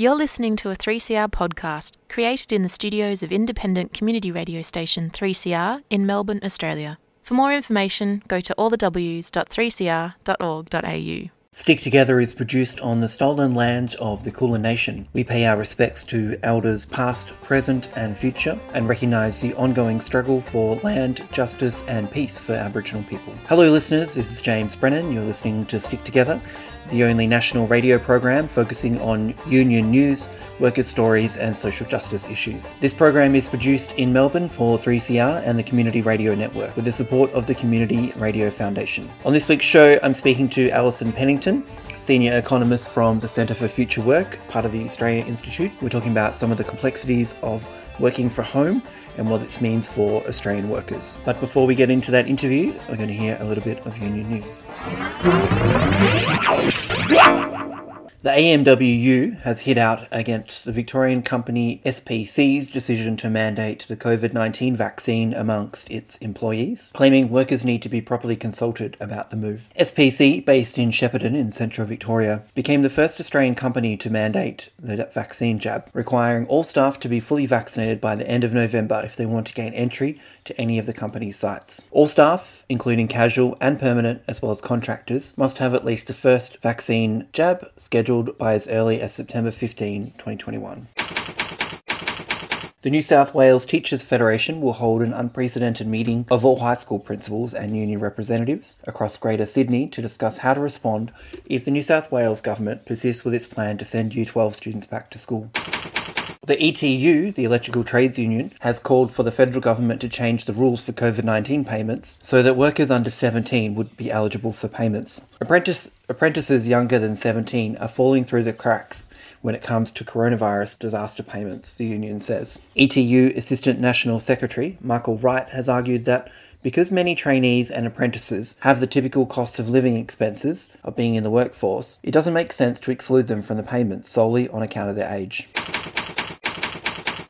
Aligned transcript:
You're 0.00 0.14
listening 0.14 0.54
to 0.58 0.70
a 0.70 0.76
3CR 0.76 1.28
podcast 1.28 1.94
created 2.08 2.52
in 2.52 2.62
the 2.62 2.68
studios 2.68 3.24
of 3.24 3.32
independent 3.32 3.92
community 3.92 4.30
radio 4.30 4.62
station 4.62 5.10
3CR 5.10 5.82
in 5.90 6.06
Melbourne, 6.06 6.38
Australia. 6.44 7.00
For 7.24 7.34
more 7.34 7.52
information, 7.52 8.22
go 8.28 8.38
to 8.38 8.54
allthews.3cr.org.au. 8.56 11.30
Stick 11.50 11.80
Together 11.80 12.20
is 12.20 12.32
produced 12.32 12.80
on 12.80 13.00
the 13.00 13.08
stolen 13.08 13.54
land 13.54 13.96
of 13.98 14.22
the 14.22 14.30
Kulin 14.30 14.62
Nation. 14.62 15.08
We 15.14 15.24
pay 15.24 15.46
our 15.46 15.56
respects 15.56 16.04
to 16.04 16.38
elders 16.44 16.84
past, 16.84 17.32
present, 17.42 17.88
and 17.96 18.16
future, 18.16 18.56
and 18.74 18.88
recognise 18.88 19.40
the 19.40 19.52
ongoing 19.54 20.00
struggle 20.00 20.40
for 20.40 20.76
land, 20.84 21.26
justice, 21.32 21.82
and 21.88 22.08
peace 22.08 22.38
for 22.38 22.52
Aboriginal 22.52 23.02
people. 23.02 23.34
Hello, 23.48 23.68
listeners. 23.68 24.14
This 24.14 24.30
is 24.30 24.40
James 24.40 24.76
Brennan. 24.76 25.10
You're 25.10 25.24
listening 25.24 25.66
to 25.66 25.80
Stick 25.80 26.04
Together, 26.04 26.40
the 26.90 27.04
only 27.04 27.26
national 27.26 27.66
radio 27.66 27.98
program 27.98 28.48
focusing 28.48 29.00
on 29.00 29.34
union 29.46 29.90
news, 29.90 30.28
workers' 30.58 30.86
stories, 30.86 31.36
and 31.36 31.56
social 31.56 31.86
justice 31.86 32.26
issues. 32.28 32.74
This 32.80 32.94
program 32.94 33.34
is 33.34 33.48
produced 33.48 33.92
in 33.92 34.12
Melbourne 34.12 34.48
for 34.48 34.78
3CR 34.78 35.42
and 35.44 35.58
the 35.58 35.62
Community 35.62 36.02
Radio 36.02 36.34
Network 36.34 36.74
with 36.76 36.84
the 36.84 36.92
support 36.92 37.30
of 37.32 37.46
the 37.46 37.54
Community 37.54 38.12
Radio 38.16 38.50
Foundation. 38.50 39.10
On 39.24 39.32
this 39.32 39.48
week's 39.48 39.64
show, 39.64 39.98
I'm 40.02 40.14
speaking 40.14 40.48
to 40.50 40.70
Alison 40.70 41.12
Pennington. 41.12 41.64
Senior 42.00 42.38
economist 42.38 42.88
from 42.88 43.18
the 43.18 43.28
Centre 43.28 43.54
for 43.54 43.66
Future 43.66 44.02
Work, 44.02 44.38
part 44.48 44.64
of 44.64 44.72
the 44.72 44.84
Australia 44.84 45.24
Institute. 45.24 45.72
We're 45.82 45.88
talking 45.88 46.12
about 46.12 46.36
some 46.36 46.52
of 46.52 46.58
the 46.58 46.64
complexities 46.64 47.34
of 47.42 47.66
working 47.98 48.28
from 48.28 48.44
home 48.44 48.82
and 49.18 49.28
what 49.28 49.40
this 49.40 49.60
means 49.60 49.86
for 49.88 50.24
Australian 50.26 50.68
workers. 50.68 51.18
But 51.24 51.40
before 51.40 51.66
we 51.66 51.74
get 51.74 51.90
into 51.90 52.12
that 52.12 52.28
interview, 52.28 52.72
we're 52.88 52.96
going 52.96 53.08
to 53.08 53.14
hear 53.14 53.36
a 53.40 53.44
little 53.44 53.64
bit 53.64 53.84
of 53.84 53.98
union 53.98 54.30
news. 54.30 54.62
¡Ah! 57.10 57.67
The 58.20 58.30
AMWU 58.30 59.42
has 59.42 59.60
hit 59.60 59.78
out 59.78 60.08
against 60.10 60.64
the 60.64 60.72
Victorian 60.72 61.22
company 61.22 61.80
SPC's 61.86 62.66
decision 62.66 63.16
to 63.18 63.30
mandate 63.30 63.86
the 63.86 63.96
COVID 63.96 64.32
19 64.32 64.74
vaccine 64.74 65.32
amongst 65.32 65.88
its 65.88 66.16
employees, 66.16 66.90
claiming 66.94 67.30
workers 67.30 67.64
need 67.64 67.80
to 67.82 67.88
be 67.88 68.00
properly 68.00 68.34
consulted 68.34 68.96
about 68.98 69.30
the 69.30 69.36
move. 69.36 69.70
SPC, 69.78 70.44
based 70.44 70.78
in 70.78 70.90
Shepparton 70.90 71.36
in 71.36 71.52
central 71.52 71.86
Victoria, 71.86 72.42
became 72.56 72.82
the 72.82 72.90
first 72.90 73.20
Australian 73.20 73.54
company 73.54 73.96
to 73.96 74.10
mandate 74.10 74.70
the 74.80 75.08
vaccine 75.14 75.60
jab, 75.60 75.88
requiring 75.92 76.44
all 76.48 76.64
staff 76.64 76.98
to 76.98 77.08
be 77.08 77.20
fully 77.20 77.46
vaccinated 77.46 78.00
by 78.00 78.16
the 78.16 78.28
end 78.28 78.42
of 78.42 78.52
November 78.52 79.00
if 79.04 79.14
they 79.14 79.26
want 79.26 79.46
to 79.46 79.54
gain 79.54 79.72
entry 79.74 80.20
to 80.42 80.60
any 80.60 80.76
of 80.80 80.86
the 80.86 80.92
company's 80.92 81.38
sites. 81.38 81.84
All 81.92 82.08
staff, 82.08 82.64
including 82.68 83.06
casual 83.06 83.56
and 83.60 83.78
permanent 83.78 84.22
as 84.26 84.42
well 84.42 84.50
as 84.50 84.60
contractors, 84.60 85.38
must 85.38 85.58
have 85.58 85.72
at 85.72 85.84
least 85.84 86.08
the 86.08 86.14
first 86.14 86.60
vaccine 86.62 87.28
jab 87.32 87.70
scheduled 87.76 88.07
scheduled 88.08 88.38
by 88.38 88.54
as 88.54 88.66
early 88.68 89.02
as 89.02 89.12
September 89.12 89.50
15, 89.50 90.12
2021. 90.12 90.88
The 92.80 92.88
New 92.88 93.02
South 93.02 93.34
Wales 93.34 93.66
Teachers 93.66 94.02
Federation 94.02 94.62
will 94.62 94.72
hold 94.72 95.02
an 95.02 95.12
unprecedented 95.12 95.86
meeting 95.86 96.24
of 96.30 96.42
all 96.42 96.60
high 96.60 96.72
school 96.72 97.00
principals 97.00 97.52
and 97.52 97.76
union 97.76 98.00
representatives 98.00 98.78
across 98.84 99.18
Greater 99.18 99.44
Sydney 99.44 99.88
to 99.88 100.00
discuss 100.00 100.38
how 100.38 100.54
to 100.54 100.60
respond 100.60 101.12
if 101.44 101.66
the 101.66 101.70
New 101.70 101.82
South 101.82 102.10
Wales 102.10 102.40
government 102.40 102.86
persists 102.86 103.26
with 103.26 103.34
its 103.34 103.46
plan 103.46 103.76
to 103.76 103.84
send 103.84 104.14
Year 104.14 104.24
12 104.24 104.56
students 104.56 104.86
back 104.86 105.10
to 105.10 105.18
school. 105.18 105.50
The 106.48 106.56
ETU, 106.56 107.34
the 107.34 107.44
Electrical 107.44 107.84
Trades 107.84 108.18
Union, 108.18 108.54
has 108.60 108.78
called 108.78 109.12
for 109.12 109.22
the 109.22 109.30
federal 109.30 109.60
government 109.60 110.00
to 110.00 110.08
change 110.08 110.46
the 110.46 110.54
rules 110.54 110.80
for 110.80 110.92
COVID 110.92 111.22
19 111.22 111.62
payments 111.62 112.16
so 112.22 112.42
that 112.42 112.56
workers 112.56 112.90
under 112.90 113.10
17 113.10 113.74
would 113.74 113.94
be 113.98 114.10
eligible 114.10 114.54
for 114.54 114.66
payments. 114.66 115.20
Apprentice, 115.42 115.90
apprentices 116.08 116.66
younger 116.66 116.98
than 116.98 117.16
17 117.16 117.76
are 117.76 117.86
falling 117.86 118.24
through 118.24 118.44
the 118.44 118.54
cracks 118.54 119.10
when 119.42 119.54
it 119.54 119.62
comes 119.62 119.92
to 119.92 120.06
coronavirus 120.06 120.78
disaster 120.78 121.22
payments, 121.22 121.74
the 121.74 121.84
union 121.84 122.18
says. 122.18 122.58
ETU 122.74 123.36
Assistant 123.36 123.78
National 123.78 124.18
Secretary 124.18 124.78
Michael 124.80 125.18
Wright 125.18 125.48
has 125.48 125.68
argued 125.68 126.06
that 126.06 126.32
because 126.62 126.90
many 126.90 127.14
trainees 127.14 127.70
and 127.70 127.86
apprentices 127.86 128.56
have 128.60 128.80
the 128.80 128.86
typical 128.86 129.26
cost 129.26 129.58
of 129.58 129.68
living 129.68 129.98
expenses 129.98 130.70
of 130.82 130.96
being 130.96 131.14
in 131.14 131.24
the 131.24 131.30
workforce, 131.30 131.98
it 132.02 132.10
doesn't 132.10 132.32
make 132.32 132.52
sense 132.52 132.78
to 132.78 132.90
exclude 132.90 133.28
them 133.28 133.42
from 133.42 133.58
the 133.58 133.62
payments 133.62 134.10
solely 134.10 134.48
on 134.48 134.62
account 134.62 134.88
of 134.88 134.96
their 134.96 135.12
age. 135.12 135.48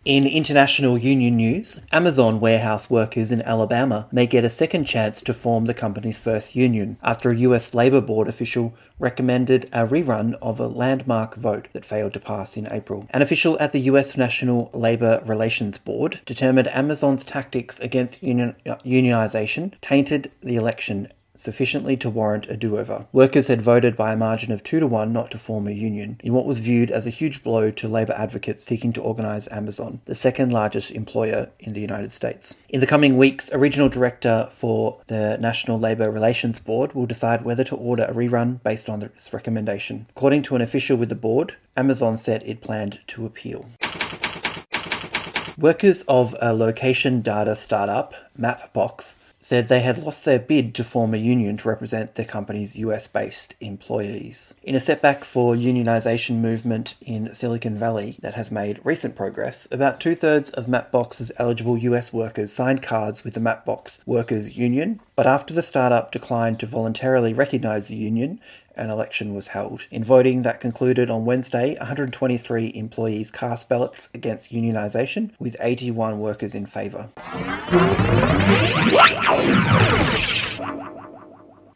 In 0.09 0.27
international 0.27 0.97
union 0.97 1.37
news, 1.37 1.81
Amazon 1.93 2.41
warehouse 2.41 2.89
workers 2.89 3.31
in 3.31 3.43
Alabama 3.43 4.09
may 4.11 4.27
get 4.27 4.43
a 4.43 4.49
second 4.49 4.87
chance 4.87 5.21
to 5.21 5.35
form 5.35 5.67
the 5.67 5.75
company's 5.75 6.19
first 6.19 6.57
union 6.57 6.97
after 7.03 7.31
a 7.31 7.37
US 7.37 7.75
Labor 7.75 8.01
Board 8.01 8.27
official 8.27 8.75
recommended 8.99 9.67
a 9.67 9.87
rerun 9.87 10.33
of 10.41 10.59
a 10.59 10.67
landmark 10.67 11.35
vote 11.35 11.69
that 11.75 11.85
failed 11.85 12.15
to 12.15 12.21
pass 12.21 12.57
in 12.57 12.73
April. 12.73 13.07
An 13.11 13.21
official 13.21 13.59
at 13.61 13.73
the 13.73 13.81
US 13.81 14.17
National 14.17 14.71
Labor 14.73 15.23
Relations 15.27 15.77
Board 15.77 16.23
determined 16.25 16.69
Amazon's 16.69 17.23
tactics 17.23 17.79
against 17.79 18.23
union- 18.23 18.57
uh, 18.65 18.77
unionization 18.77 19.75
tainted 19.83 20.31
the 20.41 20.57
election 20.57 21.13
sufficiently 21.39 21.97
to 21.97 22.11
warrant 22.11 22.47
a 22.49 22.57
do 22.57 22.79
over. 22.79 23.07
Workers 23.13 23.47
had 23.47 23.63
voted 23.63 23.97
by 23.97 24.13
a 24.13 24.17
margin 24.17 24.53
of 24.53 24.63
2 24.63 24.81
to 24.81 24.87
1 24.87 25.13
not 25.13 25.31
to 25.31 25.39
form 25.39 25.67
a 25.67 25.73
union, 25.73 26.21
in 26.23 26.33
what 26.33 26.47
was 26.47 26.61
viewed 26.61 26.91
as 26.91 27.07
a 27.07 27.11
huge 27.11 27.43
blow 27.43 27.71
to 27.71 27.89
labour 27.89 28.15
advocates 28.15 28.65
seeking 28.65 28.93
to 28.93 29.03
organise 29.03 29.51
Amazon, 29.51 30.01
the 30.07 30.15
second 30.15 30.53
largest 30.53 30.91
employer 30.91 31.51
in 31.61 31.73
the 31.73 31.81
United 31.81 32.13
States. 32.13 32.55
In 32.69 32.81
the 32.81 32.87
coming 32.87 33.17
weeks, 33.17 33.51
a 33.51 33.59
regional 33.59 33.89
director 33.89 34.49
for 34.51 35.01
the 35.07 35.39
National 35.39 35.79
Labour 35.79 36.11
Relations 36.11 36.59
Board 36.59 36.93
will 36.95 37.07
decide 37.07 37.45
whether 37.45 37.65
to 37.65 37.77
order 37.77 38.05
a 38.05 38.13
rerun 38.13 38.63
based 38.63 38.89
on 38.89 39.01
this 39.01 39.33
recommendation. 39.33 40.07
According 40.11 40.43
to 40.43 40.57
an 40.57 40.63
official 40.63 40.97
with 40.97 41.09
the 41.09 41.15
board, 41.15 41.55
Amazon 41.77 42.17
said 42.17 42.43
it 42.45 42.61
planned 42.61 43.01
to 43.09 43.25
appeal. 43.25 43.67
Workers 45.57 46.03
of 46.03 46.37
a 46.41 46.53
location 46.53 47.21
data 47.21 47.57
startup, 47.57 48.15
Mapbox, 48.39 49.19
said 49.41 49.69
they 49.69 49.81
had 49.81 49.99
lost 49.99 50.25
their 50.25 50.39
bid 50.39 50.75
to 50.75 50.85
form 50.85 51.15
a 51.15 51.19
union 51.19 51.57
to 51.57 51.69
represent 51.69 52.15
their 52.15 52.25
company's 52.25 52.77
US 52.77 53.07
based 53.07 53.55
employees. 53.61 54.55
In 54.63 54.75
a 54.75 54.81
setback 54.81 55.25
for 55.25 55.55
unionisation 55.55 56.37
movement 56.37 56.95
in 57.01 57.33
Silicon 57.35 57.79
Valley 57.79 58.19
that 58.21 58.35
has 58.35 58.51
made 58.51 58.81
recent 58.85 59.15
progress, 59.15 59.69
about 59.71 60.01
two 60.01 60.15
thirds 60.15 60.51
of 60.51 60.67
Mapbox's 60.67 61.33
eligible 61.37 61.79
US 61.79 62.13
workers 62.13 62.53
signed 62.53 62.83
cards 62.83 63.25
with 63.25 63.35
the 63.35 63.41
Mapbox 63.41 64.01
Workers 64.07 64.57
Union, 64.57 65.01
but 65.15 65.27
after 65.27 65.55
the 65.55 65.63
startup 65.63 66.11
declined 66.11 66.59
to 66.61 66.67
voluntarily 66.67 67.33
recognise 67.33 67.89
the 67.89 67.97
union 67.97 68.41
an 68.79 68.91
election 68.91 69.35
was 69.35 69.49
held. 69.49 69.87
In 69.91 70.05
voting 70.05 70.43
that 70.43 70.61
concluded 70.61 71.11
on 71.11 71.25
Wednesday, 71.25 71.77
123 71.77 72.73
employees 72.75 73.31
cast 73.31 73.69
ballots 73.69 74.09
against 74.15 74.53
unionisation, 74.53 75.31
with 75.39 75.57
81 75.61 76.21
workers 76.21 76.55
in 76.55 76.67
favour. 76.67 77.09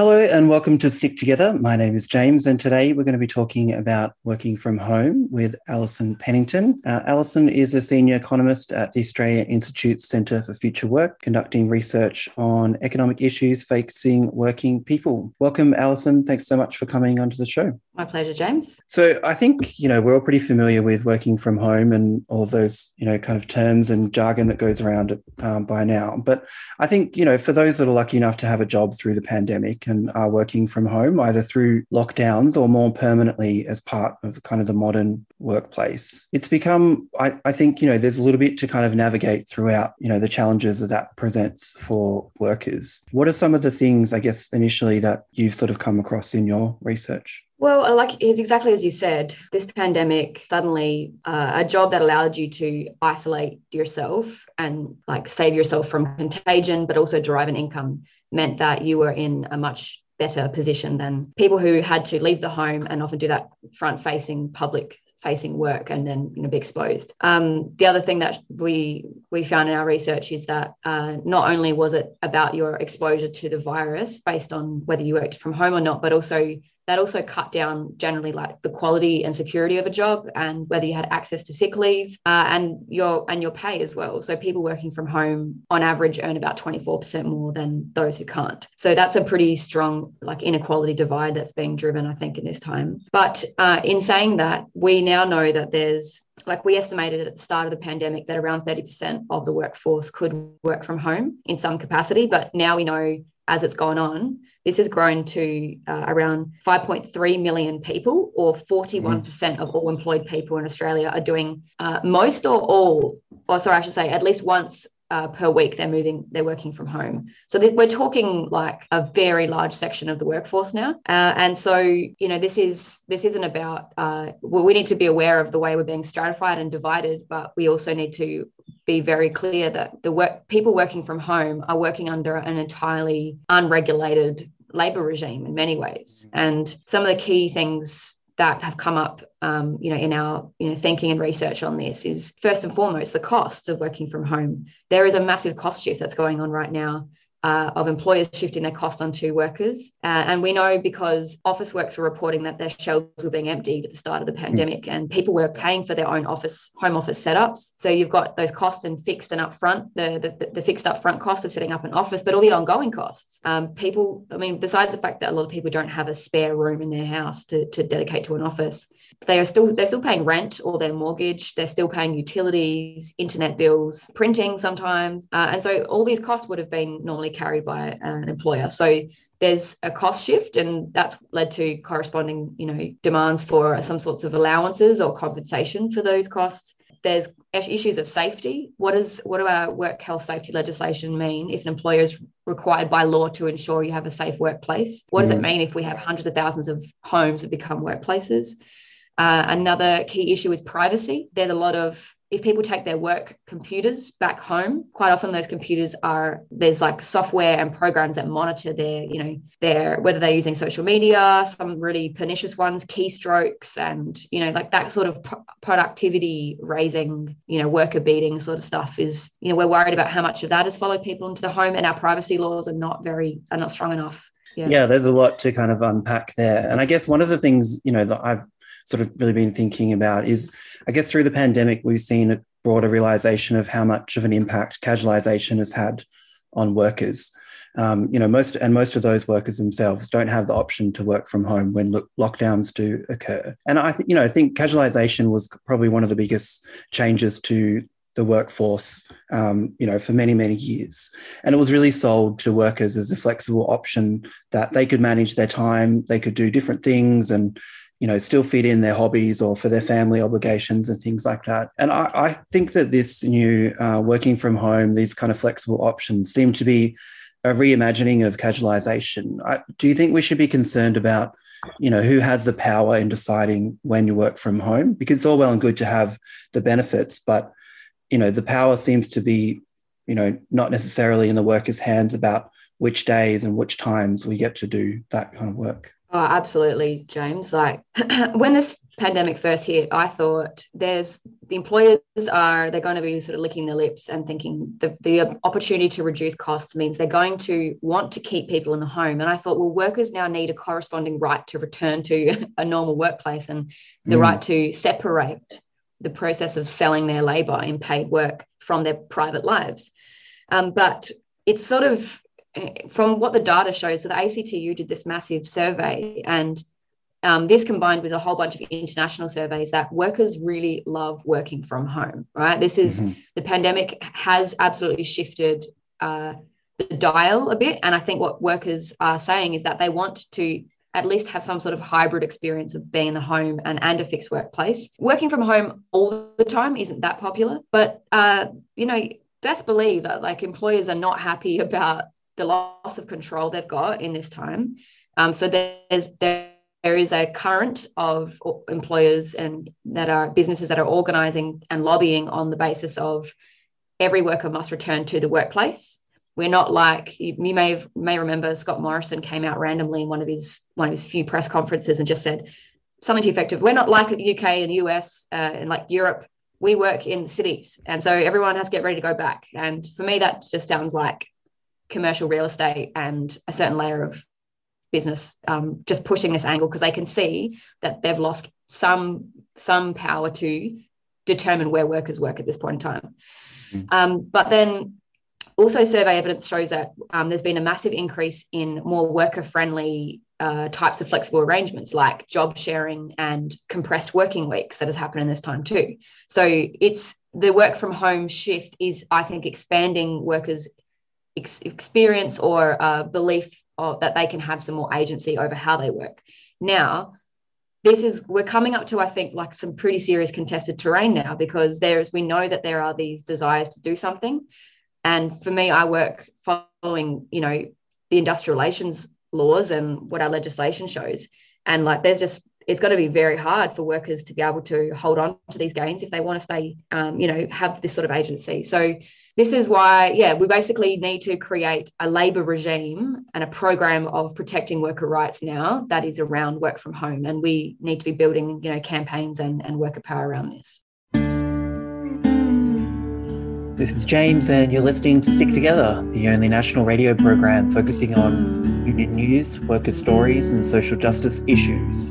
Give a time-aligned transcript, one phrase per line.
[0.02, 1.52] Hello and welcome to Stick Together.
[1.52, 5.28] My name is James, and today we're going to be talking about working from home
[5.30, 6.80] with Alison Pennington.
[6.84, 11.68] Uh, Alison is a senior economist at the Australia Institute's Centre for Future Work, conducting
[11.68, 15.32] research on economic issues facing working people.
[15.38, 16.24] Welcome, Alison.
[16.24, 17.78] Thanks so much for coming onto the show.
[17.94, 18.80] My pleasure, James.
[18.86, 22.42] So I think, you know, we're all pretty familiar with working from home and all
[22.42, 25.84] of those, you know, kind of terms and jargon that goes around it um, by
[25.84, 26.16] now.
[26.16, 26.48] But
[26.78, 29.14] I think, you know, for those that are lucky enough to have a job through
[29.14, 34.14] the pandemic and are working from home, either through lockdowns or more permanently as part
[34.22, 38.22] of kind of the modern workplace, it's become, I, I think, you know, there's a
[38.22, 42.31] little bit to kind of navigate throughout, you know, the challenges that that presents for
[42.38, 43.02] workers.
[43.12, 46.32] What are some of the things, I guess, initially that you've sort of come across
[46.32, 47.44] in your research?
[47.62, 52.37] Well, like it's exactly as you said, this pandemic suddenly uh, a job that allowed
[52.37, 58.03] you to isolate yourself and like save yourself from contagion, but also derive an income
[58.32, 62.41] meant that you were in a much better position than people who had to leave
[62.41, 66.49] the home and often do that front facing public facing work and then you know
[66.49, 67.12] be exposed.
[67.20, 71.49] Um, the other thing that we we found in our research is that uh, not
[71.49, 75.53] only was it about your exposure to the virus based on whether you worked from
[75.53, 76.56] home or not, but also
[76.87, 80.84] that also cut down generally like the quality and security of a job and whether
[80.84, 84.20] you had access to sick leave uh, and your and your pay as well.
[84.20, 88.67] So people working from home on average earn about 24% more than those who can't.
[88.76, 92.61] So that's a pretty strong like inequality divide that's being driven i think in this
[92.61, 93.00] time.
[93.12, 97.43] But uh, in saying that we now know that there's like we estimated at the
[97.43, 101.58] start of the pandemic that around 30% of the workforce could work from home in
[101.58, 106.05] some capacity but now we know as it's gone on, this has grown to uh,
[106.06, 109.59] around 5.3 million people, or 41% mm.
[109.59, 113.19] of all employed people in Australia are doing uh, most or all,
[113.49, 116.73] or sorry, I should say, at least once uh, per week they're moving they're working
[116.73, 117.26] from home.
[117.47, 120.93] So th- we're talking like a very large section of the workforce now.
[121.06, 125.06] Uh, and so you know this is this isn't about uh, we need to be
[125.06, 128.49] aware of the way we're being stratified and divided but we also need to
[128.87, 133.38] be very clear that the work people working from home are working under an entirely
[133.50, 136.29] unregulated labor regime in many ways.
[136.32, 140.50] And some of the key things that have come up, um, you know, in our
[140.58, 144.08] you know thinking and research on this is first and foremost the costs of working
[144.08, 144.67] from home.
[144.90, 147.08] There is a massive cost shift that's going on right now
[147.43, 149.93] uh, of employers shifting their costs onto workers.
[150.05, 153.91] Uh, and we know because Officeworks were reporting that their shelves were being emptied at
[153.91, 157.23] the start of the pandemic and people were paying for their own office, home office
[157.23, 157.73] setups.
[157.77, 161.44] So you've got those costs and fixed and upfront, the, the, the fixed upfront cost
[161.44, 163.41] of setting up an office, but all the ongoing costs.
[163.44, 166.15] Um, people, I mean, besides the fact that a lot of people don't have a
[166.15, 168.87] spare room in their house to, to dedicate to an office,
[169.27, 173.56] they are still they're still paying rent or their mortgage they're still paying utilities internet
[173.56, 177.99] bills printing sometimes uh, and so all these costs would have been normally carried by
[178.00, 178.70] an employer.
[178.70, 179.02] So
[179.40, 184.25] there's a cost shift and that's led to corresponding you know demands for some sorts
[184.25, 186.75] of allowances or compensation for those costs.
[187.02, 188.70] There's issues of safety.
[188.76, 192.90] What is what do our work health safety legislation mean if an employer is required
[192.90, 195.02] by law to ensure you have a safe workplace?
[195.11, 195.37] What does mm.
[195.37, 198.62] it mean if we have hundreds of thousands of homes that become workplaces?
[199.19, 201.29] Uh, another key issue is privacy.
[201.32, 205.46] There's a lot of if people take their work computers back home, quite often those
[205.46, 210.34] computers are there's like software and programs that monitor their, you know, their whether they're
[210.34, 215.23] using social media, some really pernicious ones, keystrokes, and you know, like that sort of
[215.61, 220.08] productivity raising, you know, worker beating sort of stuff is, you know, we're worried about
[220.08, 222.73] how much of that has followed people into the home, and our privacy laws are
[222.73, 224.31] not very are not strong enough.
[224.56, 224.69] Yeah.
[224.69, 226.69] yeah, there's a lot to kind of unpack there.
[226.70, 228.44] And I guess one of the things, you know, that I've
[228.84, 230.50] sort of really been thinking about is
[230.88, 234.32] I guess through the pandemic, we've seen a broader realization of how much of an
[234.32, 236.05] impact casualisation has had
[236.55, 237.32] on workers.
[237.76, 241.05] Um, you know, most and most of those workers themselves don't have the option to
[241.05, 243.56] work from home when lo- lockdowns do occur.
[243.67, 247.40] And I think, you know, I think casualisation was probably one of the biggest changes
[247.40, 251.11] to the workforce, um, you know, for many, many years.
[251.44, 255.35] And it was really sold to workers as a flexible option that they could manage
[255.35, 257.59] their time, they could do different things and,
[258.00, 261.44] you know, still fit in their hobbies or for their family obligations and things like
[261.44, 261.70] that.
[261.79, 265.82] And I, I think that this new uh, working from home, these kind of flexible
[265.82, 266.97] options seem to be
[267.44, 269.38] a reimagining of casualization.
[269.44, 271.35] I, do you think we should be concerned about,
[271.79, 274.93] you know, who has the power in deciding when you work from home?
[274.93, 276.19] Because it's all well and good to have
[276.53, 277.53] the benefits, but,
[278.12, 279.62] you know, the power seems to be,
[280.06, 284.37] you know, not necessarily in the workers' hands about which days and which times we
[284.37, 285.94] get to do that kind of work.
[286.11, 287.55] Oh, absolutely, James.
[287.55, 287.81] Like
[288.35, 292.00] when this pandemic first hit, I thought there's the employers
[292.31, 295.89] are they're going to be sort of licking their lips and thinking the, the opportunity
[295.91, 299.22] to reduce costs means they're going to want to keep people in the home.
[299.22, 302.94] And I thought, well, workers now need a corresponding right to return to a normal
[302.94, 303.72] workplace and
[304.05, 304.20] the mm.
[304.20, 305.63] right to separate
[306.03, 309.91] the process of selling their labor in paid work from their private lives.
[310.51, 311.11] Um, but
[311.47, 312.21] it's sort of
[312.91, 316.63] from what the data shows, so the ACTU did this massive survey, and
[317.23, 321.63] um, this combined with a whole bunch of international surveys that workers really love working
[321.63, 322.59] from home, right?
[322.61, 323.13] This is mm-hmm.
[323.37, 325.65] the pandemic has absolutely shifted
[326.01, 326.35] uh,
[326.79, 327.79] the dial a bit.
[327.82, 331.43] And I think what workers are saying is that they want to at least have
[331.43, 334.91] some sort of hybrid experience of being in the home and, and a fixed workplace.
[334.99, 338.46] Working from home all the time isn't that popular, but uh,
[338.77, 339.08] you know,
[339.41, 342.05] best believe that like employers are not happy about
[342.37, 344.77] the loss of control they've got in this time.
[345.17, 346.51] Um, so there's there,
[346.82, 352.29] there is a current of employers and that are businesses that are organising and lobbying
[352.29, 353.32] on the basis of
[354.01, 355.99] every worker must return to the workplace.
[356.36, 360.08] We're not like you, you may have, may remember Scott Morrison came out randomly in
[360.08, 362.48] one of his one of his few press conferences and just said
[363.03, 365.69] something to the effect of we're not like the UK and the US uh, and
[365.69, 366.27] like Europe
[366.60, 369.86] we work in cities and so everyone has to get ready to go back and
[369.96, 371.27] for me that just sounds like
[371.91, 374.24] commercial real estate and a certain layer of
[374.93, 379.94] business um, just pushing this angle because they can see that they've lost some some
[379.94, 380.79] power to
[381.27, 383.15] determine where workers work at this point in time.
[383.72, 383.93] Mm.
[383.93, 384.94] Um, but then
[385.56, 390.21] also survey evidence shows that um, there's been a massive increase in more worker friendly
[390.41, 395.23] uh, types of flexible arrangements like job sharing and compressed working weeks that has happened
[395.23, 395.97] in this time too.
[396.29, 400.69] So it's the work from home shift is, I think, expanding workers'
[401.37, 405.77] ex- experience or uh, belief of, that they can have some more agency over how
[405.77, 406.21] they work.
[406.61, 407.15] Now,
[407.85, 411.35] this is we're coming up to I think like some pretty serious contested terrain now
[411.35, 414.47] because there's we know that there are these desires to do something,
[415.05, 417.65] and for me, I work following you know
[418.11, 421.29] the industrial relations laws and what our legislation shows,
[421.67, 424.63] and like there's just it's going to be very hard for workers to be able
[424.63, 427.81] to hold on to these gains if they want to stay, um, you know, have
[427.81, 428.63] this sort of agency.
[428.63, 428.94] So
[429.37, 434.06] this is why, yeah, we basically need to create a labour regime and a program
[434.06, 438.05] of protecting worker rights now that is around work from home, and we need to
[438.05, 440.81] be building, you know, campaigns and, and worker power around this.
[443.76, 448.14] This is James, and you're listening to Stick Together, the only national radio program focusing
[448.14, 452.10] on union news, worker stories, and social justice issues.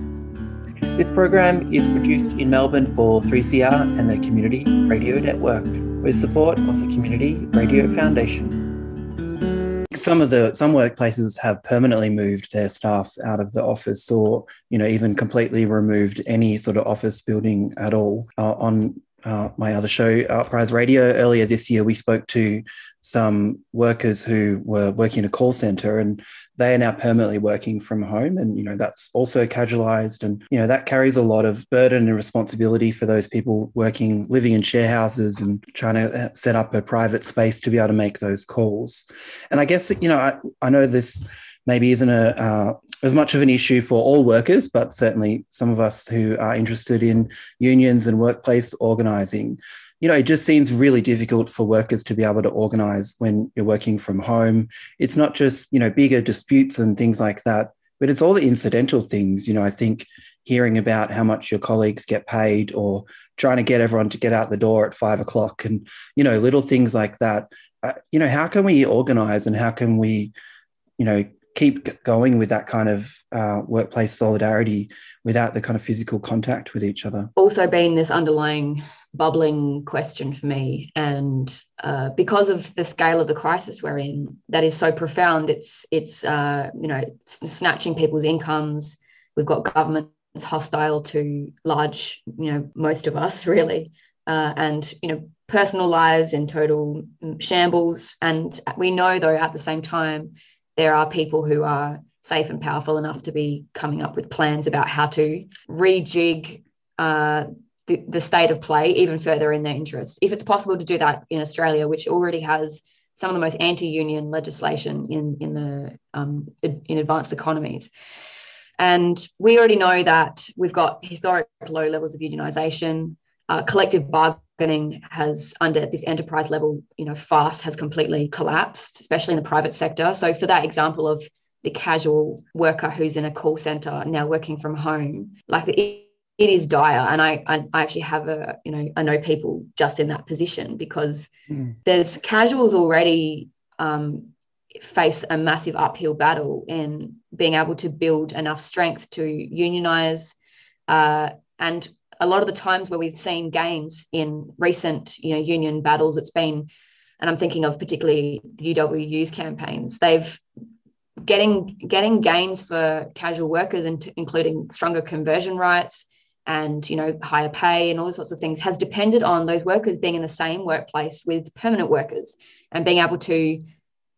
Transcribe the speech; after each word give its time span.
This 0.97 1.11
program 1.11 1.71
is 1.71 1.85
produced 1.85 2.31
in 2.31 2.49
Melbourne 2.49 2.91
for 2.95 3.21
3CR 3.21 3.99
and 3.99 4.09
the 4.09 4.17
Community 4.17 4.63
Radio 4.87 5.19
Network 5.19 5.63
with 6.03 6.15
support 6.15 6.57
of 6.57 6.79
the 6.79 6.87
Community 6.87 7.35
Radio 7.53 7.87
Foundation. 7.93 9.85
Some 9.93 10.19
of 10.19 10.31
the 10.31 10.55
some 10.55 10.73
workplaces 10.73 11.37
have 11.41 11.61
permanently 11.61 12.09
moved 12.09 12.53
their 12.53 12.69
staff 12.69 13.13
out 13.23 13.39
of 13.39 13.51
the 13.51 13.63
office 13.63 14.09
or 14.09 14.45
you 14.71 14.79
know 14.79 14.87
even 14.87 15.15
completely 15.15 15.67
removed 15.67 16.23
any 16.25 16.57
sort 16.57 16.77
of 16.77 16.87
office 16.87 17.21
building 17.21 17.71
at 17.77 17.93
all 17.93 18.27
uh, 18.39 18.53
on 18.53 18.99
uh, 19.23 19.49
my 19.57 19.73
other 19.73 19.87
show, 19.87 20.21
Uprise 20.29 20.71
Radio, 20.71 21.13
earlier 21.13 21.45
this 21.45 21.69
year, 21.69 21.83
we 21.83 21.93
spoke 21.93 22.27
to 22.27 22.63
some 23.01 23.59
workers 23.73 24.23
who 24.23 24.61
were 24.63 24.91
working 24.91 25.19
in 25.19 25.25
a 25.25 25.29
call 25.29 25.53
center 25.53 25.99
and 25.99 26.23
they 26.57 26.75
are 26.75 26.77
now 26.77 26.91
permanently 26.91 27.39
working 27.39 27.79
from 27.79 28.03
home. 28.03 28.37
And, 28.37 28.57
you 28.57 28.63
know, 28.63 28.75
that's 28.75 29.09
also 29.13 29.47
casualized. 29.47 30.23
And, 30.23 30.43
you 30.51 30.59
know, 30.59 30.67
that 30.67 30.85
carries 30.85 31.17
a 31.17 31.21
lot 31.21 31.45
of 31.45 31.67
burden 31.69 32.07
and 32.07 32.15
responsibility 32.15 32.91
for 32.91 33.05
those 33.05 33.27
people 33.27 33.71
working, 33.73 34.27
living 34.29 34.53
in 34.53 34.61
share 34.61 34.87
houses 34.87 35.41
and 35.41 35.63
trying 35.73 35.95
to 35.95 36.25
uh, 36.25 36.29
set 36.33 36.55
up 36.55 36.73
a 36.73 36.81
private 36.81 37.23
space 37.23 37.59
to 37.61 37.69
be 37.69 37.77
able 37.77 37.87
to 37.87 37.93
make 37.93 38.19
those 38.19 38.45
calls. 38.45 39.05
And 39.49 39.59
I 39.59 39.65
guess, 39.65 39.91
you 39.99 40.07
know, 40.07 40.19
I, 40.19 40.37
I 40.61 40.69
know 40.69 40.85
this 40.85 41.23
maybe 41.65 41.91
isn't 41.91 42.09
a 42.09 42.39
uh, 42.39 42.73
as 43.03 43.15
much 43.15 43.33
of 43.33 43.41
an 43.41 43.49
issue 43.49 43.81
for 43.81 44.01
all 44.01 44.23
workers, 44.23 44.67
but 44.67 44.93
certainly 44.93 45.45
some 45.49 45.69
of 45.69 45.79
us 45.79 46.07
who 46.07 46.37
are 46.39 46.55
interested 46.55 47.01
in 47.01 47.29
unions 47.59 48.07
and 48.07 48.19
workplace 48.19 48.73
organising. 48.75 49.59
You 49.99 50.07
know, 50.07 50.15
it 50.15 50.23
just 50.23 50.45
seems 50.45 50.73
really 50.73 51.01
difficult 51.01 51.49
for 51.49 51.65
workers 51.65 52.03
to 52.05 52.15
be 52.15 52.23
able 52.23 52.41
to 52.41 52.49
organise 52.49 53.15
when 53.19 53.51
you're 53.55 53.65
working 53.65 53.99
from 53.99 54.19
home. 54.19 54.69
It's 54.99 55.17
not 55.17 55.35
just 55.35 55.67
you 55.71 55.79
know 55.79 55.89
bigger 55.89 56.21
disputes 56.21 56.79
and 56.79 56.97
things 56.97 57.19
like 57.19 57.43
that, 57.43 57.71
but 57.99 58.09
it's 58.09 58.21
all 58.21 58.33
the 58.33 58.47
incidental 58.47 59.03
things. 59.03 59.47
You 59.47 59.53
know, 59.53 59.63
I 59.63 59.69
think 59.69 60.05
hearing 60.43 60.77
about 60.77 61.11
how 61.11 61.23
much 61.23 61.51
your 61.51 61.59
colleagues 61.59 62.05
get 62.05 62.25
paid 62.25 62.73
or 62.73 63.05
trying 63.37 63.57
to 63.57 63.63
get 63.63 63.81
everyone 63.81 64.09
to 64.09 64.17
get 64.17 64.33
out 64.33 64.49
the 64.49 64.57
door 64.57 64.87
at 64.87 64.95
five 64.95 65.19
o'clock 65.19 65.63
and 65.65 65.87
you 66.15 66.23
know 66.23 66.39
little 66.39 66.61
things 66.61 66.95
like 66.95 67.19
that 67.19 67.51
uh, 67.83 67.93
you 68.11 68.17
know 68.17 68.27
how 68.27 68.47
can 68.47 68.63
we 68.63 68.83
organize 68.83 69.45
and 69.45 69.55
how 69.55 69.69
can 69.69 69.97
we 69.97 70.31
you 70.97 71.05
know 71.05 71.23
keep 71.61 72.03
going 72.03 72.39
with 72.39 72.49
that 72.49 72.65
kind 72.65 72.89
of 72.89 73.15
uh, 73.31 73.61
workplace 73.67 74.11
solidarity 74.11 74.89
without 75.23 75.53
the 75.53 75.61
kind 75.61 75.75
of 75.75 75.83
physical 75.83 76.19
contact 76.19 76.73
with 76.73 76.83
each 76.83 77.05
other. 77.05 77.29
Also, 77.35 77.67
been 77.67 77.93
this 77.93 78.09
underlying 78.09 78.81
bubbling 79.13 79.85
question 79.85 80.33
for 80.33 80.47
me, 80.47 80.91
and 80.95 81.63
uh, 81.83 82.09
because 82.17 82.49
of 82.49 82.73
the 82.73 82.83
scale 82.83 83.21
of 83.21 83.27
the 83.27 83.35
crisis 83.35 83.83
we're 83.83 83.99
in, 83.99 84.37
that 84.49 84.63
is 84.63 84.75
so 84.75 84.91
profound. 84.91 85.51
It's 85.51 85.85
it's 85.91 86.23
uh, 86.23 86.71
you 86.73 86.87
know 86.87 87.03
snatching 87.27 87.93
people's 87.93 88.23
incomes. 88.23 88.97
We've 89.37 89.45
got 89.45 89.71
governments 89.71 90.43
hostile 90.43 91.03
to 91.03 91.53
large, 91.63 92.23
you 92.39 92.51
know, 92.51 92.71
most 92.73 93.05
of 93.05 93.15
us 93.15 93.45
really, 93.55 93.91
uh, 94.25 94.53
and 94.57 94.91
you 95.03 95.09
know 95.09 95.29
personal 95.45 95.87
lives 95.87 96.33
in 96.33 96.47
total 96.47 97.03
shambles. 97.37 98.15
And 98.19 98.59
we 98.77 98.89
know 98.89 99.19
though 99.19 99.37
at 99.37 99.53
the 99.53 99.59
same 99.59 99.83
time 99.83 100.31
there 100.77 100.93
are 100.93 101.09
people 101.09 101.45
who 101.45 101.63
are 101.63 102.01
safe 102.23 102.49
and 102.49 102.61
powerful 102.61 102.97
enough 102.97 103.23
to 103.23 103.31
be 103.31 103.65
coming 103.73 104.01
up 104.01 104.15
with 104.15 104.29
plans 104.29 104.67
about 104.67 104.87
how 104.87 105.07
to 105.07 105.45
rejig 105.69 106.63
uh, 106.99 107.45
the, 107.87 108.03
the 108.07 108.21
state 108.21 108.51
of 108.51 108.61
play 108.61 108.91
even 108.91 109.19
further 109.19 109.51
in 109.51 109.63
their 109.63 109.75
interests. 109.75 110.19
If 110.21 110.31
it's 110.31 110.43
possible 110.43 110.77
to 110.77 110.85
do 110.85 110.97
that 110.99 111.25
in 111.29 111.41
Australia, 111.41 111.87
which 111.87 112.07
already 112.07 112.41
has 112.41 112.81
some 113.13 113.29
of 113.29 113.33
the 113.33 113.41
most 113.41 113.57
anti-union 113.59 114.31
legislation 114.31 115.07
in 115.09 115.37
in 115.41 115.53
the 115.53 115.97
um, 116.13 116.47
in 116.61 116.97
advanced 116.97 117.33
economies. 117.33 117.89
And 118.79 119.17
we 119.37 119.59
already 119.59 119.75
know 119.75 120.01
that 120.03 120.47
we've 120.57 120.73
got 120.73 121.05
historic 121.05 121.47
low 121.67 121.87
levels 121.87 122.15
of 122.15 122.21
unionisation. 122.21 123.15
Uh, 123.49 123.63
collective 123.63 124.09
bargaining 124.09 124.41
has, 125.09 125.53
under 125.59 125.85
this 125.85 126.03
enterprise 126.05 126.49
level, 126.49 126.83
you 126.97 127.05
know, 127.05 127.15
fast 127.15 127.63
has 127.63 127.75
completely 127.75 128.27
collapsed, 128.27 129.01
especially 129.01 129.33
in 129.33 129.43
the 129.43 129.47
private 129.47 129.73
sector. 129.73 130.13
So, 130.13 130.33
for 130.33 130.47
that 130.47 130.65
example 130.65 131.07
of 131.07 131.23
the 131.63 131.71
casual 131.71 132.43
worker 132.53 132.89
who's 132.89 133.17
in 133.17 133.25
a 133.25 133.31
call 133.31 133.57
center 133.57 134.03
now 134.05 134.27
working 134.27 134.57
from 134.57 134.75
home, 134.75 135.35
like 135.47 135.65
the, 135.65 135.79
it, 135.79 136.49
is 136.49 136.65
dire. 136.65 137.07
And 137.07 137.21
I, 137.21 137.43
I, 137.45 137.63
I 137.71 137.83
actually 137.83 138.01
have 138.01 138.27
a, 138.27 138.57
you 138.65 138.71
know, 138.71 138.91
I 138.95 139.03
know 139.03 139.19
people 139.19 139.65
just 139.77 139.99
in 139.99 140.07
that 140.07 140.25
position 140.25 140.77
because 140.77 141.29
mm. 141.47 141.75
there's 141.85 142.17
casuals 142.17 142.73
already 142.73 143.49
um, 143.77 144.29
face 144.81 145.23
a 145.29 145.37
massive 145.37 145.75
uphill 145.75 146.15
battle 146.15 146.65
in 146.67 147.17
being 147.35 147.53
able 147.53 147.75
to 147.75 147.89
build 147.89 148.31
enough 148.31 148.61
strength 148.61 149.09
to 149.11 149.25
unionize 149.25 150.35
uh, 150.87 151.29
and 151.59 151.87
a 152.21 152.27
lot 152.27 152.41
of 152.41 152.47
the 152.47 152.53
times 152.53 152.89
where 152.89 152.99
we've 152.99 153.17
seen 153.17 153.49
gains 153.49 154.07
in 154.13 154.53
recent 154.57 155.17
you 155.17 155.33
know 155.33 155.41
union 155.41 155.81
battles 155.81 156.17
it's 156.17 156.31
been 156.31 156.69
and 157.19 157.29
i'm 157.29 157.37
thinking 157.37 157.65
of 157.65 157.79
particularly 157.79 158.41
the 158.55 158.73
uw's 158.75 159.31
campaigns 159.31 159.97
they've 159.97 160.39
getting 161.25 161.77
getting 161.77 162.21
gains 162.21 162.63
for 162.63 163.11
casual 163.15 163.49
workers 163.49 163.85
and 163.85 164.11
including 164.15 164.69
stronger 164.71 165.01
conversion 165.01 165.57
rights 165.57 166.05
and 166.47 166.89
you 166.89 166.95
know 166.95 167.17
higher 167.21 167.49
pay 167.49 167.91
and 167.91 167.99
all 167.99 168.11
sorts 168.11 168.31
of 168.31 168.39
things 168.39 168.59
has 168.59 168.77
depended 168.77 169.23
on 169.23 169.45
those 169.45 169.65
workers 169.65 169.97
being 169.97 170.15
in 170.15 170.21
the 170.21 170.29
same 170.29 170.65
workplace 170.65 171.23
with 171.25 171.53
permanent 171.53 171.89
workers 171.89 172.35
and 172.71 172.85
being 172.85 172.97
able 172.99 173.17
to 173.17 173.63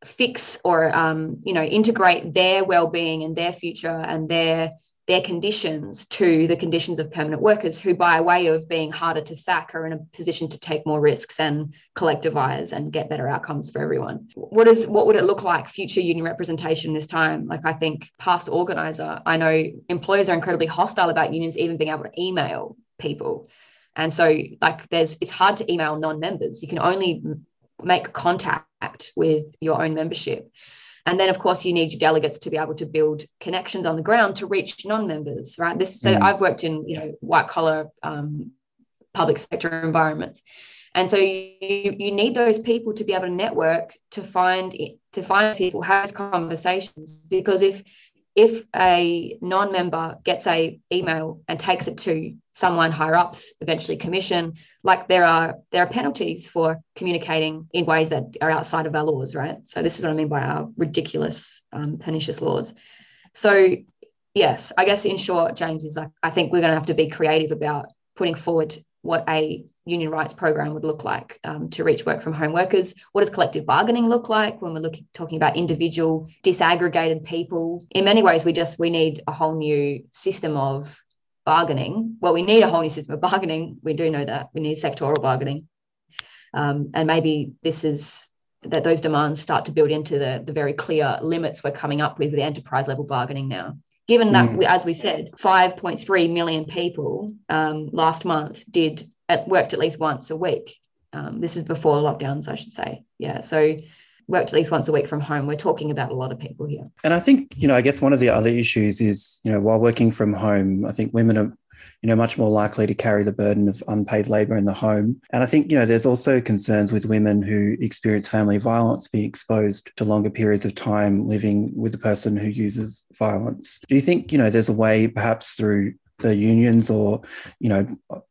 fix 0.06 0.60
or 0.64 0.94
um, 0.96 1.38
you 1.44 1.54
know 1.54 1.64
integrate 1.64 2.34
their 2.34 2.64
well-being 2.64 3.24
and 3.24 3.36
their 3.36 3.54
future 3.54 3.90
and 3.90 4.30
their 4.30 4.74
their 5.06 5.22
conditions 5.22 6.06
to 6.06 6.48
the 6.48 6.56
conditions 6.56 6.98
of 6.98 7.12
permanent 7.12 7.42
workers 7.42 7.80
who 7.80 7.94
by 7.94 8.22
way 8.22 8.48
of 8.48 8.70
being 8.70 8.92
harder 8.92 9.22
to 9.22 9.36
sack 9.36 9.76
are 9.76 9.86
in 9.86 9.94
a 9.94 9.98
position 10.14 10.48
to 10.48 10.60
take 10.60 10.86
more 10.86 11.02
risks 11.02 11.40
and 11.40 11.74
collectivize 11.96 12.72
and 12.72 12.94
get 12.94 13.10
better 13.10 13.28
outcomes 13.28 13.70
for 13.70 13.82
everyone. 13.82 14.30
What 14.36 14.68
is 14.68 14.88
what 14.88 15.08
would 15.08 15.18
it 15.18 15.26
look 15.26 15.44
like 15.44 15.68
future 15.68 16.00
union 16.00 16.26
representation 16.26 16.94
this 16.94 17.08
time? 17.08 17.48
Like 17.48 17.66
i 17.66 17.74
think 17.74 18.10
past 18.18 18.48
organizer 18.50 19.22
i 19.26 19.38
know 19.38 19.64
employers 19.90 20.30
are 20.30 20.36
incredibly 20.36 20.68
hostile 20.68 21.10
about 21.10 21.34
unions 21.34 21.58
even 21.58 21.78
being 21.78 21.92
able 21.92 22.06
to 22.06 22.22
email 22.22 22.78
people. 22.98 23.50
And 23.96 24.12
so 24.12 24.26
like 24.62 24.88
there's 24.90 25.18
it's 25.22 25.32
hard 25.32 25.58
to 25.58 25.72
email 25.72 26.00
non-members. 26.00 26.62
You 26.62 26.68
can 26.68 26.80
only 26.80 27.22
make 27.84 28.14
contact 28.14 29.12
with 29.16 29.46
your 29.60 29.84
own 29.84 29.94
membership 29.94 30.50
and 31.06 31.20
then, 31.20 31.30
of 31.30 31.38
course, 31.38 31.66
you 31.66 31.74
need 31.74 31.92
your 31.92 32.00
delegates 32.00 32.40
to 32.40 32.50
be 32.50 32.58
able 32.58 32.76
to 32.76 32.86
build 32.86 33.24
connections 33.42 33.86
on 33.86 33.98
the 33.98 34.02
ground 34.02 34.38
to 34.38 34.48
reach 34.48 34.86
non-members, 34.86 35.58
right? 35.60 35.78
This 35.78 36.00
so 36.00 36.14
mm. 36.14 36.22
I've 36.22 36.40
worked 36.40 36.64
in 36.64 36.88
you 36.88 36.98
know 36.98 37.14
white 37.20 37.48
collar 37.48 37.90
um, 38.02 38.52
public 39.14 39.38
sector 39.38 39.82
environments, 39.82 40.42
and 40.96 41.10
so 41.10 41.18
you, 41.18 41.96
you 41.98 42.12
need 42.12 42.36
those 42.36 42.58
people 42.58 42.94
to 42.94 43.04
be 43.04 43.14
able 43.14 43.26
to 43.26 43.32
network 43.32 43.98
to 44.12 44.24
find 44.24 44.76
to 45.12 45.22
find 45.22 45.56
people 45.58 45.82
have 45.82 46.14
conversations 46.14 47.12
because 47.30 47.62
if 47.62 47.84
if 48.36 48.64
a 48.76 49.38
non-member 49.42 50.18
gets 50.24 50.48
a 50.48 50.80
email 50.92 51.42
and 51.48 51.60
takes 51.60 51.88
it 51.88 51.98
to 52.00 52.36
someone 52.54 52.92
higher 52.92 53.16
ups 53.16 53.54
eventually 53.62 53.98
commission 53.98 54.54
like 54.84 55.08
there 55.08 55.26
are 55.26 55.56
there 55.72 55.84
are 55.84 55.90
penalties 55.90 56.48
for 56.48 56.82
communicating 56.96 57.68
in 57.74 57.86
ways 57.86 58.10
that 58.10 58.36
are 58.42 58.50
outside 58.50 58.86
of 58.86 58.96
our 58.96 59.04
laws 59.04 59.36
right? 59.36 59.58
So 59.66 59.82
this 59.82 59.98
is 59.98 60.06
what 60.06 60.12
i 60.12 60.16
mean 60.16 60.30
by 60.30 60.42
our 60.42 60.70
ridiculous 60.78 61.62
um, 61.72 61.98
pernicious 61.98 62.42
laws. 62.42 62.74
So 63.34 63.76
yes 64.34 64.74
i 64.78 64.86
guess 64.86 65.06
in 65.06 65.18
short 65.18 65.56
james 65.56 65.86
is 65.86 65.96
like 65.96 66.10
i 66.22 66.30
think 66.30 66.52
we're 66.52 66.60
going 66.60 66.72
to 66.72 66.76
have 66.76 66.88
to 66.88 66.94
be 66.94 67.08
creative 67.08 67.52
about 67.52 67.92
putting 68.16 68.36
forward 68.36 68.76
what 69.04 69.26
a 69.30 69.66
union 69.86 70.10
rights 70.10 70.34
program 70.34 70.74
would 70.74 70.86
look 70.86 71.04
like 71.04 71.38
um, 71.44 71.70
to 71.70 71.84
reach 71.84 72.06
work 72.06 72.22
from 72.22 72.34
home 72.34 72.54
workers. 72.54 72.96
What 73.12 73.22
does 73.22 73.30
collective 73.30 73.66
bargaining 73.66 74.08
look 74.08 74.30
like 74.30 74.62
when 74.62 74.74
we're 74.74 74.80
looking 74.80 75.06
talking 75.14 75.36
about 75.36 75.58
individual 75.58 76.30
disaggregated 76.42 77.26
people? 77.26 77.86
In 77.92 78.06
many 78.06 78.24
ways, 78.24 78.46
we 78.46 78.54
just 78.54 78.80
we 78.80 78.90
need 78.90 79.22
a 79.28 79.34
whole 79.34 79.56
new 79.56 80.06
system 80.14 80.56
of 80.56 80.98
bargaining. 81.46 82.18
Well, 82.22 82.34
we 82.34 82.44
need 82.44 82.64
a 82.64 82.70
whole 82.70 82.82
new 82.82 82.90
system 82.90 83.14
of 83.14 83.22
bargaining. 83.22 83.78
We 83.84 83.94
do 83.94 84.10
know 84.10 84.24
that 84.24 84.50
we 84.54 84.62
need 84.62 84.78
sectoral 84.78 85.22
bargaining, 85.22 85.68
um, 86.54 86.92
and 86.94 87.06
maybe 87.06 87.52
this 87.62 87.84
is 87.84 88.30
that 88.62 88.86
those 88.86 89.02
demands 89.02 89.42
start 89.42 89.66
to 89.66 89.74
build 89.74 89.92
into 89.92 90.18
the, 90.18 90.42
the 90.46 90.54
very 90.54 90.72
clear 90.72 91.20
limits 91.22 91.62
we're 91.62 91.72
coming 91.72 92.00
up 92.00 92.20
with 92.20 92.32
with 92.32 92.40
enterprise 92.40 92.88
level 92.88 93.04
bargaining 93.04 93.50
now 93.50 93.78
given 94.14 94.32
that, 94.34 94.48
mm. 94.48 94.64
as 94.64 94.86
we 94.86 94.94
said, 94.94 95.32
5.3 95.40 96.32
million 96.32 96.66
people 96.66 97.34
um, 97.50 97.90
last 97.92 98.26
month 98.26 98.64
did 98.70 99.02
at, 99.28 99.48
worked 99.48 99.74
at 99.74 99.80
least 99.80 99.98
once 100.00 100.30
a 100.30 100.36
week. 100.36 100.80
Um, 101.14 101.42
this 101.42 101.56
is 101.56 101.64
before 101.64 101.98
lockdowns, 101.98 102.48
I 102.48 102.54
should 102.54 102.74
say. 102.74 103.06
Yeah. 103.18 103.42
So 103.42 103.76
worked 104.28 104.52
at 104.52 104.54
least 104.54 104.70
once 104.70 104.88
a 104.88 104.92
week 104.92 105.08
from 105.08 105.20
home. 105.20 105.48
We're 105.48 105.56
talking 105.56 105.90
about 105.90 106.12
a 106.12 106.14
lot 106.14 106.32
of 106.32 106.38
people 106.38 106.68
here. 106.68 106.92
And 107.04 107.12
I 107.12 107.20
think, 107.20 107.56
you 107.58 107.68
know, 107.68 107.76
I 107.76 107.82
guess 107.82 108.02
one 108.02 108.14
of 108.14 108.20
the 108.20 108.30
other 108.30 108.50
issues 108.50 109.02
is, 109.02 109.40
you 109.44 109.52
know, 109.52 109.60
while 109.60 109.80
working 109.80 110.12
from 110.12 110.32
home, 110.34 110.86
I 110.86 110.92
think 110.92 111.12
women 111.12 111.36
are 111.40 111.58
you 112.02 112.08
know, 112.08 112.16
much 112.16 112.38
more 112.38 112.50
likely 112.50 112.88
to 112.88 112.94
carry 112.94 113.24
the 113.24 113.32
burden 113.32 113.68
of 113.68 113.84
unpaid 113.88 114.28
labor 114.28 114.56
in 114.56 114.66
the 114.66 114.74
home. 114.74 115.22
And 115.32 115.44
I 115.44 115.46
think, 115.46 115.72
you 115.72 115.78
know, 115.78 115.86
there's 115.86 116.06
also 116.06 116.42
concerns 116.42 116.92
with 116.92 117.06
women 117.06 117.42
who 117.42 117.76
experience 117.80 118.28
family 118.28 118.58
violence 118.58 119.08
being 119.08 119.26
exposed 119.26 119.90
to 119.98 120.06
longer 120.06 120.30
periods 120.30 120.66
of 120.66 120.76
time 120.76 121.28
living 121.28 121.72
with 121.76 121.92
the 121.92 121.98
person 121.98 122.38
who 122.38 122.48
uses 122.48 123.06
violence. 123.14 123.80
Do 123.88 123.96
you 123.96 124.02
think, 124.02 124.32
you 124.32 124.38
know, 124.38 124.50
there's 124.50 124.70
a 124.70 124.74
way 124.74 125.08
perhaps 125.08 125.54
through 125.54 125.94
the 126.20 126.36
unions 126.36 126.90
or, 126.90 127.22
you 127.60 127.70
know, 127.70 127.88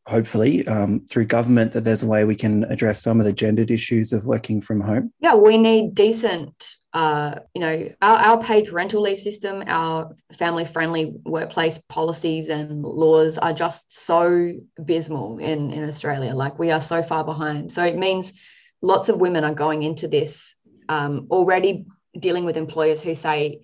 hopefully 0.06 0.66
um, 0.66 1.04
through 1.10 1.26
government 1.26 1.72
that 1.72 1.84
there's 1.84 2.02
a 2.02 2.06
way 2.06 2.24
we 2.24 2.36
can 2.36 2.64
address 2.64 3.02
some 3.02 3.20
of 3.20 3.26
the 3.26 3.32
gendered 3.32 3.70
issues 3.70 4.12
of 4.12 4.24
working 4.24 4.60
from 4.60 4.80
home? 4.80 5.12
Yeah, 5.20 5.34
we 5.34 5.58
need 5.58 5.94
decent 5.94 6.76
uh, 6.92 7.36
you 7.54 7.60
know, 7.60 7.88
our, 8.02 8.16
our 8.16 8.42
paid 8.42 8.68
parental 8.68 9.00
leave 9.00 9.18
system, 9.18 9.62
our 9.66 10.14
family 10.34 10.64
friendly 10.64 11.14
workplace 11.24 11.78
policies 11.88 12.50
and 12.50 12.82
laws 12.82 13.38
are 13.38 13.52
just 13.52 13.96
so 13.96 14.52
abysmal 14.78 15.38
in, 15.38 15.70
in 15.70 15.88
Australia. 15.88 16.34
Like 16.34 16.58
we 16.58 16.70
are 16.70 16.80
so 16.82 17.02
far 17.02 17.24
behind. 17.24 17.72
So 17.72 17.82
it 17.84 17.96
means 17.96 18.34
lots 18.82 19.08
of 19.08 19.20
women 19.20 19.44
are 19.44 19.54
going 19.54 19.82
into 19.82 20.06
this 20.06 20.54
um, 20.88 21.28
already 21.30 21.86
dealing 22.18 22.44
with 22.44 22.58
employers 22.58 23.00
who 23.00 23.14
say, 23.14 23.62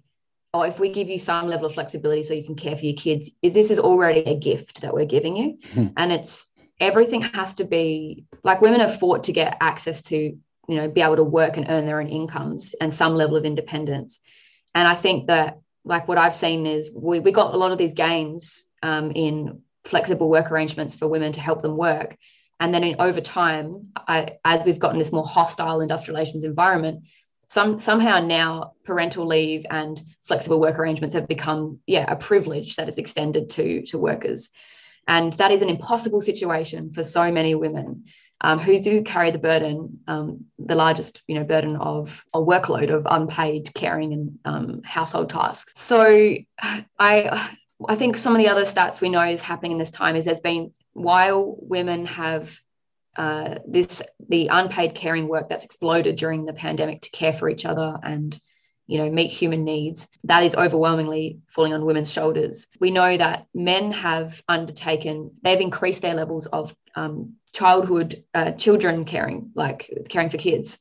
oh, 0.54 0.62
if 0.62 0.78
we 0.78 0.88
give 0.88 1.10
you 1.10 1.18
some 1.18 1.48
level 1.48 1.66
of 1.66 1.74
flexibility 1.74 2.22
so 2.22 2.32
you 2.32 2.44
can 2.44 2.54
care 2.54 2.76
for 2.76 2.84
your 2.84 2.96
kids, 2.96 3.30
is 3.42 3.52
this 3.52 3.70
is 3.70 3.78
already 3.78 4.20
a 4.20 4.34
gift 4.34 4.80
that 4.80 4.94
we're 4.94 5.04
giving 5.04 5.36
you. 5.36 5.58
Mm-hmm. 5.74 5.88
And 5.98 6.12
it's 6.12 6.50
everything 6.80 7.20
has 7.20 7.54
to 7.56 7.64
be 7.64 8.24
like 8.42 8.62
women 8.62 8.80
have 8.80 8.98
fought 8.98 9.24
to 9.24 9.32
get 9.32 9.58
access 9.60 10.00
to 10.02 10.38
you 10.68 10.76
know 10.76 10.88
be 10.88 11.00
able 11.02 11.16
to 11.16 11.24
work 11.24 11.56
and 11.56 11.66
earn 11.68 11.86
their 11.86 12.00
own 12.00 12.08
incomes 12.08 12.74
and 12.80 12.94
some 12.94 13.14
level 13.14 13.36
of 13.36 13.44
independence. 13.44 14.20
And 14.74 14.86
i 14.86 14.94
think 14.94 15.26
that 15.28 15.58
like 15.84 16.06
what 16.06 16.18
i've 16.18 16.34
seen 16.34 16.66
is 16.66 16.90
we, 16.94 17.20
we 17.20 17.32
got 17.32 17.54
a 17.54 17.56
lot 17.56 17.72
of 17.72 17.78
these 17.78 17.94
gains 17.94 18.64
um, 18.82 19.10
in 19.12 19.62
flexible 19.84 20.28
work 20.28 20.50
arrangements 20.50 20.94
for 20.94 21.08
women 21.08 21.32
to 21.32 21.40
help 21.40 21.62
them 21.62 21.76
work. 21.76 22.16
And 22.60 22.74
then 22.74 22.84
in, 22.84 22.96
over 23.00 23.20
time 23.20 23.92
I, 23.96 24.36
as 24.44 24.62
we've 24.64 24.78
gotten 24.78 24.98
this 24.98 25.12
more 25.12 25.24
hostile 25.24 25.80
industrial 25.80 26.16
relations 26.16 26.44
environment 26.44 27.04
some 27.48 27.78
somehow 27.78 28.20
now 28.20 28.72
parental 28.84 29.26
leave 29.26 29.64
and 29.70 30.00
flexible 30.22 30.60
work 30.60 30.78
arrangements 30.78 31.14
have 31.14 31.26
become 31.26 31.80
yeah 31.86 32.04
a 32.10 32.16
privilege 32.16 32.76
that 32.76 32.88
is 32.88 32.98
extended 32.98 33.50
to 33.50 33.82
to 33.86 33.98
workers. 33.98 34.50
And 35.06 35.32
that 35.34 35.50
is 35.50 35.62
an 35.62 35.70
impossible 35.70 36.20
situation 36.20 36.92
for 36.92 37.02
so 37.02 37.32
many 37.32 37.54
women 37.54 38.04
um, 38.40 38.58
who 38.58 38.78
do 38.78 39.02
carry 39.02 39.30
the 39.30 39.38
burden, 39.38 40.00
um, 40.06 40.44
the 40.58 40.74
largest, 40.74 41.22
you 41.26 41.34
know, 41.34 41.44
burden 41.44 41.76
of 41.76 42.24
a 42.32 42.38
workload 42.38 42.90
of 42.90 43.06
unpaid 43.10 43.70
caring 43.74 44.12
and 44.12 44.38
um, 44.44 44.82
household 44.84 45.30
tasks. 45.30 45.72
So 45.76 46.36
I, 46.98 47.50
I 47.88 47.94
think 47.96 48.16
some 48.16 48.34
of 48.34 48.38
the 48.38 48.48
other 48.48 48.64
stats 48.64 49.00
we 49.00 49.08
know 49.08 49.22
is 49.22 49.42
happening 49.42 49.72
in 49.72 49.78
this 49.78 49.90
time 49.90 50.14
is 50.14 50.24
there's 50.24 50.40
been 50.40 50.72
while 50.92 51.56
women 51.60 52.06
have 52.06 52.58
uh, 53.16 53.56
this 53.66 54.00
the 54.28 54.48
unpaid 54.52 54.94
caring 54.94 55.26
work 55.26 55.48
that's 55.48 55.64
exploded 55.64 56.14
during 56.16 56.44
the 56.44 56.52
pandemic 56.52 57.02
to 57.02 57.10
care 57.10 57.32
for 57.32 57.48
each 57.48 57.64
other 57.64 57.96
and 58.04 58.38
you 58.88 58.98
know 58.98 59.08
meet 59.08 59.30
human 59.30 59.64
needs 59.64 60.08
that 60.24 60.42
is 60.42 60.56
overwhelmingly 60.56 61.38
falling 61.46 61.74
on 61.74 61.84
women's 61.84 62.12
shoulders. 62.12 62.66
We 62.80 62.90
know 62.90 63.16
that 63.16 63.46
men 63.54 63.92
have 63.92 64.42
undertaken 64.48 65.30
they've 65.42 65.60
increased 65.60 66.02
their 66.02 66.14
levels 66.14 66.46
of 66.46 66.74
um, 66.96 67.34
childhood 67.52 68.24
uh, 68.34 68.52
children 68.52 69.04
caring 69.04 69.52
like 69.54 69.88
caring 70.08 70.30
for 70.30 70.38
kids. 70.38 70.78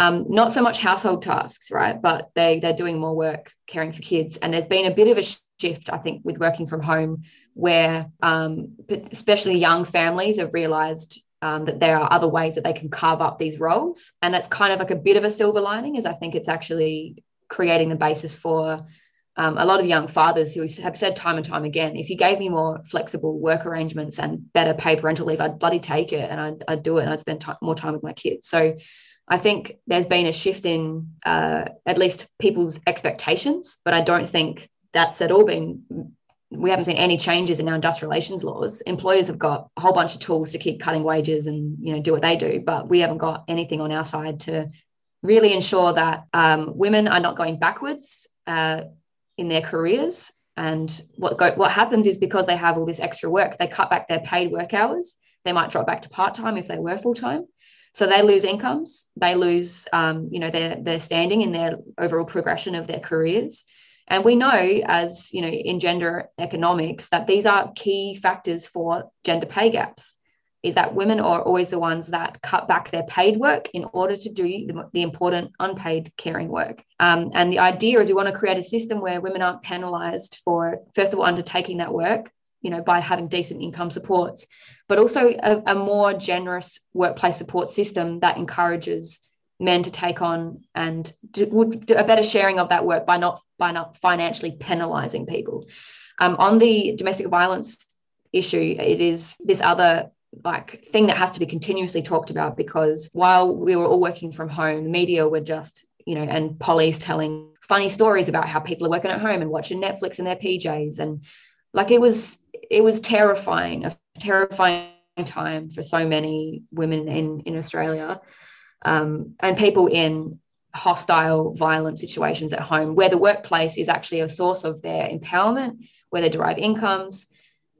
Um, 0.00 0.26
not 0.28 0.52
so 0.52 0.62
much 0.62 0.78
household 0.78 1.22
tasks 1.22 1.72
right 1.72 2.00
but 2.00 2.30
they 2.36 2.60
they're 2.60 2.72
doing 2.72 3.00
more 3.00 3.16
work 3.16 3.52
caring 3.66 3.90
for 3.90 4.02
kids. 4.02 4.36
And 4.36 4.54
there's 4.54 4.66
been 4.66 4.86
a 4.86 4.94
bit 4.94 5.08
of 5.08 5.18
a 5.18 5.24
shift 5.60 5.90
i 5.90 5.98
think 5.98 6.20
with 6.24 6.38
working 6.38 6.68
from 6.68 6.80
home 6.80 7.24
where 7.54 8.12
um, 8.22 8.76
especially 9.10 9.58
young 9.58 9.84
families 9.84 10.38
have 10.38 10.54
realized 10.54 11.20
um, 11.42 11.64
that 11.64 11.80
there 11.80 11.98
are 11.98 12.12
other 12.12 12.28
ways 12.28 12.54
that 12.54 12.64
they 12.64 12.72
can 12.72 12.88
carve 12.88 13.20
up 13.20 13.38
these 13.38 13.58
roles. 13.60 14.12
And 14.22 14.32
that's 14.34 14.48
kind 14.48 14.72
of 14.72 14.78
like 14.78 14.90
a 14.90 14.96
bit 14.96 15.16
of 15.16 15.24
a 15.24 15.30
silver 15.30 15.60
lining 15.60 15.96
is 15.96 16.06
i 16.06 16.12
think 16.12 16.34
it's 16.34 16.48
actually 16.48 17.24
creating 17.48 17.88
the 17.88 17.96
basis 17.96 18.36
for 18.36 18.86
um, 19.38 19.56
a 19.56 19.64
lot 19.64 19.78
of 19.78 19.86
young 19.86 20.08
fathers 20.08 20.52
who 20.52 20.66
have 20.82 20.96
said 20.96 21.14
time 21.14 21.36
and 21.36 21.46
time 21.46 21.64
again, 21.64 21.96
if 21.96 22.10
you 22.10 22.16
gave 22.16 22.40
me 22.40 22.48
more 22.48 22.82
flexible 22.84 23.38
work 23.38 23.66
arrangements 23.66 24.18
and 24.18 24.52
better 24.52 24.74
paid 24.74 25.00
parental 25.00 25.26
leave, 25.26 25.40
I'd 25.40 25.60
bloody 25.60 25.78
take 25.78 26.12
it 26.12 26.28
and 26.28 26.40
I'd, 26.40 26.64
I'd 26.66 26.82
do 26.82 26.98
it 26.98 27.02
and 27.02 27.12
I'd 27.12 27.20
spend 27.20 27.44
more 27.62 27.76
time 27.76 27.92
with 27.92 28.02
my 28.02 28.12
kids. 28.12 28.48
So 28.48 28.76
I 29.28 29.38
think 29.38 29.76
there's 29.86 30.06
been 30.06 30.26
a 30.26 30.32
shift 30.32 30.66
in 30.66 31.12
uh, 31.24 31.66
at 31.86 31.98
least 31.98 32.26
people's 32.40 32.80
expectations, 32.86 33.76
but 33.84 33.94
I 33.94 34.00
don't 34.00 34.28
think 34.28 34.68
that's 34.92 35.20
at 35.20 35.30
all 35.30 35.44
been. 35.44 36.14
We 36.50 36.70
haven't 36.70 36.86
seen 36.86 36.96
any 36.96 37.18
changes 37.18 37.60
in 37.60 37.68
our 37.68 37.74
industrial 37.74 38.10
relations 38.10 38.42
laws. 38.42 38.80
Employers 38.80 39.28
have 39.28 39.38
got 39.38 39.68
a 39.76 39.82
whole 39.82 39.92
bunch 39.92 40.14
of 40.14 40.20
tools 40.20 40.52
to 40.52 40.58
keep 40.58 40.80
cutting 40.80 41.04
wages 41.04 41.46
and 41.46 41.76
you 41.80 41.94
know 41.94 42.00
do 42.00 42.10
what 42.10 42.22
they 42.22 42.36
do, 42.36 42.60
but 42.64 42.88
we 42.88 43.00
haven't 43.00 43.18
got 43.18 43.44
anything 43.46 43.82
on 43.82 43.92
our 43.92 44.04
side 44.04 44.40
to 44.40 44.70
really 45.22 45.52
ensure 45.52 45.92
that 45.92 46.24
um, 46.32 46.76
women 46.76 47.08
are 47.08 47.20
not 47.20 47.36
going 47.36 47.58
backwards 47.58 48.26
uh, 48.46 48.82
in 49.36 49.48
their 49.48 49.60
careers. 49.60 50.32
And 50.56 51.00
what 51.16 51.38
go, 51.38 51.52
what 51.52 51.70
happens 51.70 52.06
is 52.06 52.16
because 52.16 52.46
they 52.46 52.56
have 52.56 52.78
all 52.78 52.86
this 52.86 53.00
extra 53.00 53.30
work, 53.30 53.56
they 53.56 53.66
cut 53.66 53.90
back 53.90 54.08
their 54.08 54.20
paid 54.20 54.50
work 54.50 54.74
hours. 54.74 55.16
They 55.44 55.52
might 55.52 55.70
drop 55.70 55.86
back 55.86 56.02
to 56.02 56.08
part 56.08 56.34
time 56.34 56.56
if 56.56 56.68
they 56.68 56.78
were 56.78 56.98
full 56.98 57.14
time. 57.14 57.46
So 57.94 58.06
they 58.06 58.22
lose 58.22 58.44
incomes. 58.44 59.06
They 59.16 59.34
lose, 59.34 59.86
um, 59.92 60.28
you 60.30 60.40
know, 60.40 60.50
their 60.50 60.76
their 60.76 61.00
standing 61.00 61.42
in 61.42 61.52
their 61.52 61.76
overall 61.96 62.24
progression 62.24 62.74
of 62.74 62.86
their 62.86 63.00
careers. 63.00 63.64
And 64.06 64.24
we 64.24 64.34
know, 64.36 64.80
as 64.84 65.32
you 65.32 65.42
know, 65.42 65.48
in 65.48 65.80
gender 65.80 66.28
economics, 66.38 67.10
that 67.10 67.26
these 67.26 67.46
are 67.46 67.72
key 67.74 68.16
factors 68.16 68.66
for 68.66 69.10
gender 69.24 69.46
pay 69.46 69.70
gaps 69.70 70.14
is 70.62 70.74
that 70.74 70.94
women 70.94 71.20
are 71.20 71.40
always 71.40 71.68
the 71.68 71.78
ones 71.78 72.08
that 72.08 72.42
cut 72.42 72.66
back 72.66 72.90
their 72.90 73.04
paid 73.04 73.36
work 73.36 73.68
in 73.74 73.84
order 73.92 74.16
to 74.16 74.28
do 74.28 74.66
the, 74.66 74.88
the 74.92 75.02
important 75.02 75.52
unpaid 75.60 76.12
caring 76.16 76.48
work. 76.48 76.82
Um, 76.98 77.30
and 77.34 77.52
the 77.52 77.60
idea 77.60 78.00
is 78.00 78.08
we 78.08 78.14
want 78.14 78.28
to 78.28 78.38
create 78.38 78.58
a 78.58 78.62
system 78.62 79.00
where 79.00 79.20
women 79.20 79.42
aren't 79.42 79.62
penalized 79.62 80.38
for, 80.44 80.80
first 80.94 81.12
of 81.12 81.18
all, 81.18 81.24
undertaking 81.24 81.78
that 81.78 81.92
work, 81.92 82.30
you 82.60 82.70
know, 82.70 82.82
by 82.82 82.98
having 82.98 83.28
decent 83.28 83.62
income 83.62 83.90
supports, 83.90 84.46
but 84.88 84.98
also 84.98 85.28
a, 85.28 85.62
a 85.66 85.74
more 85.76 86.12
generous 86.12 86.80
workplace 86.92 87.36
support 87.36 87.70
system 87.70 88.20
that 88.20 88.36
encourages 88.36 89.20
men 89.60 89.82
to 89.84 89.90
take 89.90 90.22
on 90.22 90.64
and 90.74 91.12
do, 91.30 91.46
do 91.84 91.94
a 91.94 92.04
better 92.04 92.22
sharing 92.22 92.58
of 92.58 92.70
that 92.70 92.84
work 92.84 93.06
by 93.06 93.16
not 93.16 93.40
by 93.58 93.72
not 93.72 93.96
financially 93.96 94.52
penalizing 94.52 95.26
people. 95.26 95.66
Um, 96.20 96.36
on 96.38 96.58
the 96.58 96.94
domestic 96.96 97.28
violence 97.28 97.86
issue, 98.32 98.76
it 98.78 99.00
is 99.00 99.36
this 99.40 99.60
other 99.60 100.10
like 100.44 100.84
thing 100.86 101.06
that 101.06 101.16
has 101.16 101.32
to 101.32 101.40
be 101.40 101.46
continuously 101.46 102.02
talked 102.02 102.30
about 102.30 102.56
because 102.56 103.08
while 103.12 103.54
we 103.54 103.76
were 103.76 103.86
all 103.86 104.00
working 104.00 104.32
from 104.32 104.48
home, 104.48 104.90
media 104.90 105.26
were 105.26 105.40
just, 105.40 105.86
you 106.06 106.14
know, 106.14 106.22
and 106.22 106.58
police 106.58 106.98
telling 106.98 107.50
funny 107.62 107.88
stories 107.88 108.28
about 108.28 108.48
how 108.48 108.60
people 108.60 108.86
are 108.86 108.90
working 108.90 109.10
at 109.10 109.20
home 109.20 109.42
and 109.42 109.50
watching 109.50 109.80
Netflix 109.80 110.18
in 110.18 110.24
their 110.24 110.36
PJs. 110.36 110.98
And 110.98 111.24
like 111.72 111.90
it 111.90 112.00
was, 112.00 112.38
it 112.70 112.82
was 112.82 113.00
terrifying, 113.00 113.84
a 113.84 113.96
terrifying 114.18 114.90
time 115.24 115.70
for 115.70 115.82
so 115.82 116.06
many 116.06 116.62
women 116.70 117.08
in, 117.08 117.40
in 117.40 117.56
Australia 117.56 118.20
um, 118.84 119.34
and 119.40 119.56
people 119.56 119.86
in 119.86 120.38
hostile, 120.74 121.54
violent 121.54 121.98
situations 121.98 122.52
at 122.52 122.60
home, 122.60 122.94
where 122.94 123.08
the 123.08 123.18
workplace 123.18 123.76
is 123.76 123.88
actually 123.88 124.20
a 124.20 124.28
source 124.28 124.64
of 124.64 124.80
their 124.82 125.08
empowerment, 125.08 125.86
where 126.10 126.22
they 126.22 126.28
derive 126.28 126.58
incomes, 126.58 127.26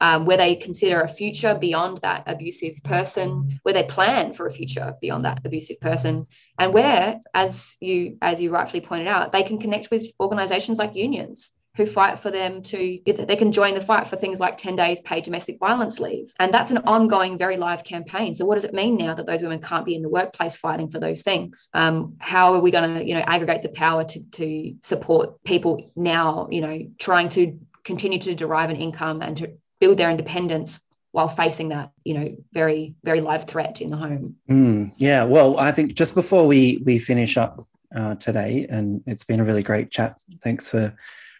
um, 0.00 0.26
where 0.26 0.36
they 0.36 0.56
consider 0.56 1.00
a 1.00 1.08
future 1.08 1.54
beyond 1.54 1.98
that 1.98 2.24
abusive 2.26 2.80
person, 2.84 3.58
where 3.62 3.74
they 3.74 3.84
plan 3.84 4.32
for 4.32 4.46
a 4.46 4.50
future 4.50 4.94
beyond 5.00 5.24
that 5.24 5.40
abusive 5.44 5.80
person, 5.80 6.26
and 6.58 6.72
where, 6.72 7.20
as 7.34 7.76
you 7.80 8.18
as 8.22 8.40
you 8.40 8.50
rightfully 8.50 8.80
pointed 8.80 9.08
out, 9.08 9.32
they 9.32 9.42
can 9.42 9.58
connect 9.58 9.90
with 9.90 10.06
organisations 10.20 10.78
like 10.78 10.94
unions 10.94 11.52
who 11.78 11.86
fight 11.86 12.18
for 12.18 12.32
them 12.32 12.60
to 12.60 12.98
they 13.06 13.36
can 13.36 13.52
join 13.52 13.72
the 13.72 13.80
fight 13.80 14.08
for 14.08 14.16
things 14.16 14.40
like 14.40 14.58
10 14.58 14.74
days 14.74 15.00
paid 15.00 15.22
domestic 15.22 15.60
violence 15.60 16.00
leave. 16.00 16.34
And 16.40 16.52
that's 16.52 16.72
an 16.72 16.78
ongoing 16.78 17.38
very 17.38 17.56
live 17.56 17.84
campaign. 17.84 18.34
So 18.34 18.44
what 18.44 18.56
does 18.56 18.64
it 18.64 18.74
mean 18.74 18.96
now 18.96 19.14
that 19.14 19.26
those 19.26 19.42
women 19.42 19.60
can't 19.60 19.86
be 19.86 19.94
in 19.94 20.02
the 20.02 20.08
workplace 20.08 20.56
fighting 20.56 20.90
for 20.90 20.98
those 20.98 21.22
things? 21.22 21.68
Um, 21.72 22.16
how 22.18 22.54
are 22.54 22.60
we 22.60 22.72
going 22.72 22.94
to 22.94 23.06
you 23.06 23.14
know 23.14 23.20
aggregate 23.20 23.62
the 23.62 23.68
power 23.68 24.02
to, 24.02 24.20
to 24.20 24.74
support 24.82 25.42
people 25.44 25.90
now 25.94 26.48
you 26.50 26.60
know 26.60 26.80
trying 26.98 27.28
to 27.30 27.58
continue 27.84 28.18
to 28.18 28.34
derive 28.34 28.70
an 28.70 28.76
income 28.76 29.22
and 29.22 29.36
to 29.36 29.52
build 29.80 29.98
their 29.98 30.10
independence 30.10 30.80
while 31.12 31.28
facing 31.28 31.70
that 31.70 31.90
you 32.04 32.14
know 32.14 32.36
very 32.52 32.94
very 33.02 33.20
live 33.20 33.44
threat 33.44 33.80
in 33.80 33.90
the 33.90 33.96
home. 33.96 34.36
Mm, 34.48 34.92
yeah 34.96 35.24
well 35.24 35.58
i 35.58 35.72
think 35.72 35.94
just 35.94 36.14
before 36.14 36.46
we 36.46 36.82
we 36.84 36.98
finish 36.98 37.36
up 37.36 37.66
uh, 37.94 38.14
today 38.16 38.66
and 38.68 39.02
it's 39.06 39.24
been 39.24 39.40
a 39.40 39.44
really 39.44 39.62
great 39.62 39.90
chat 39.90 40.22
thanks 40.42 40.68
for 40.68 40.94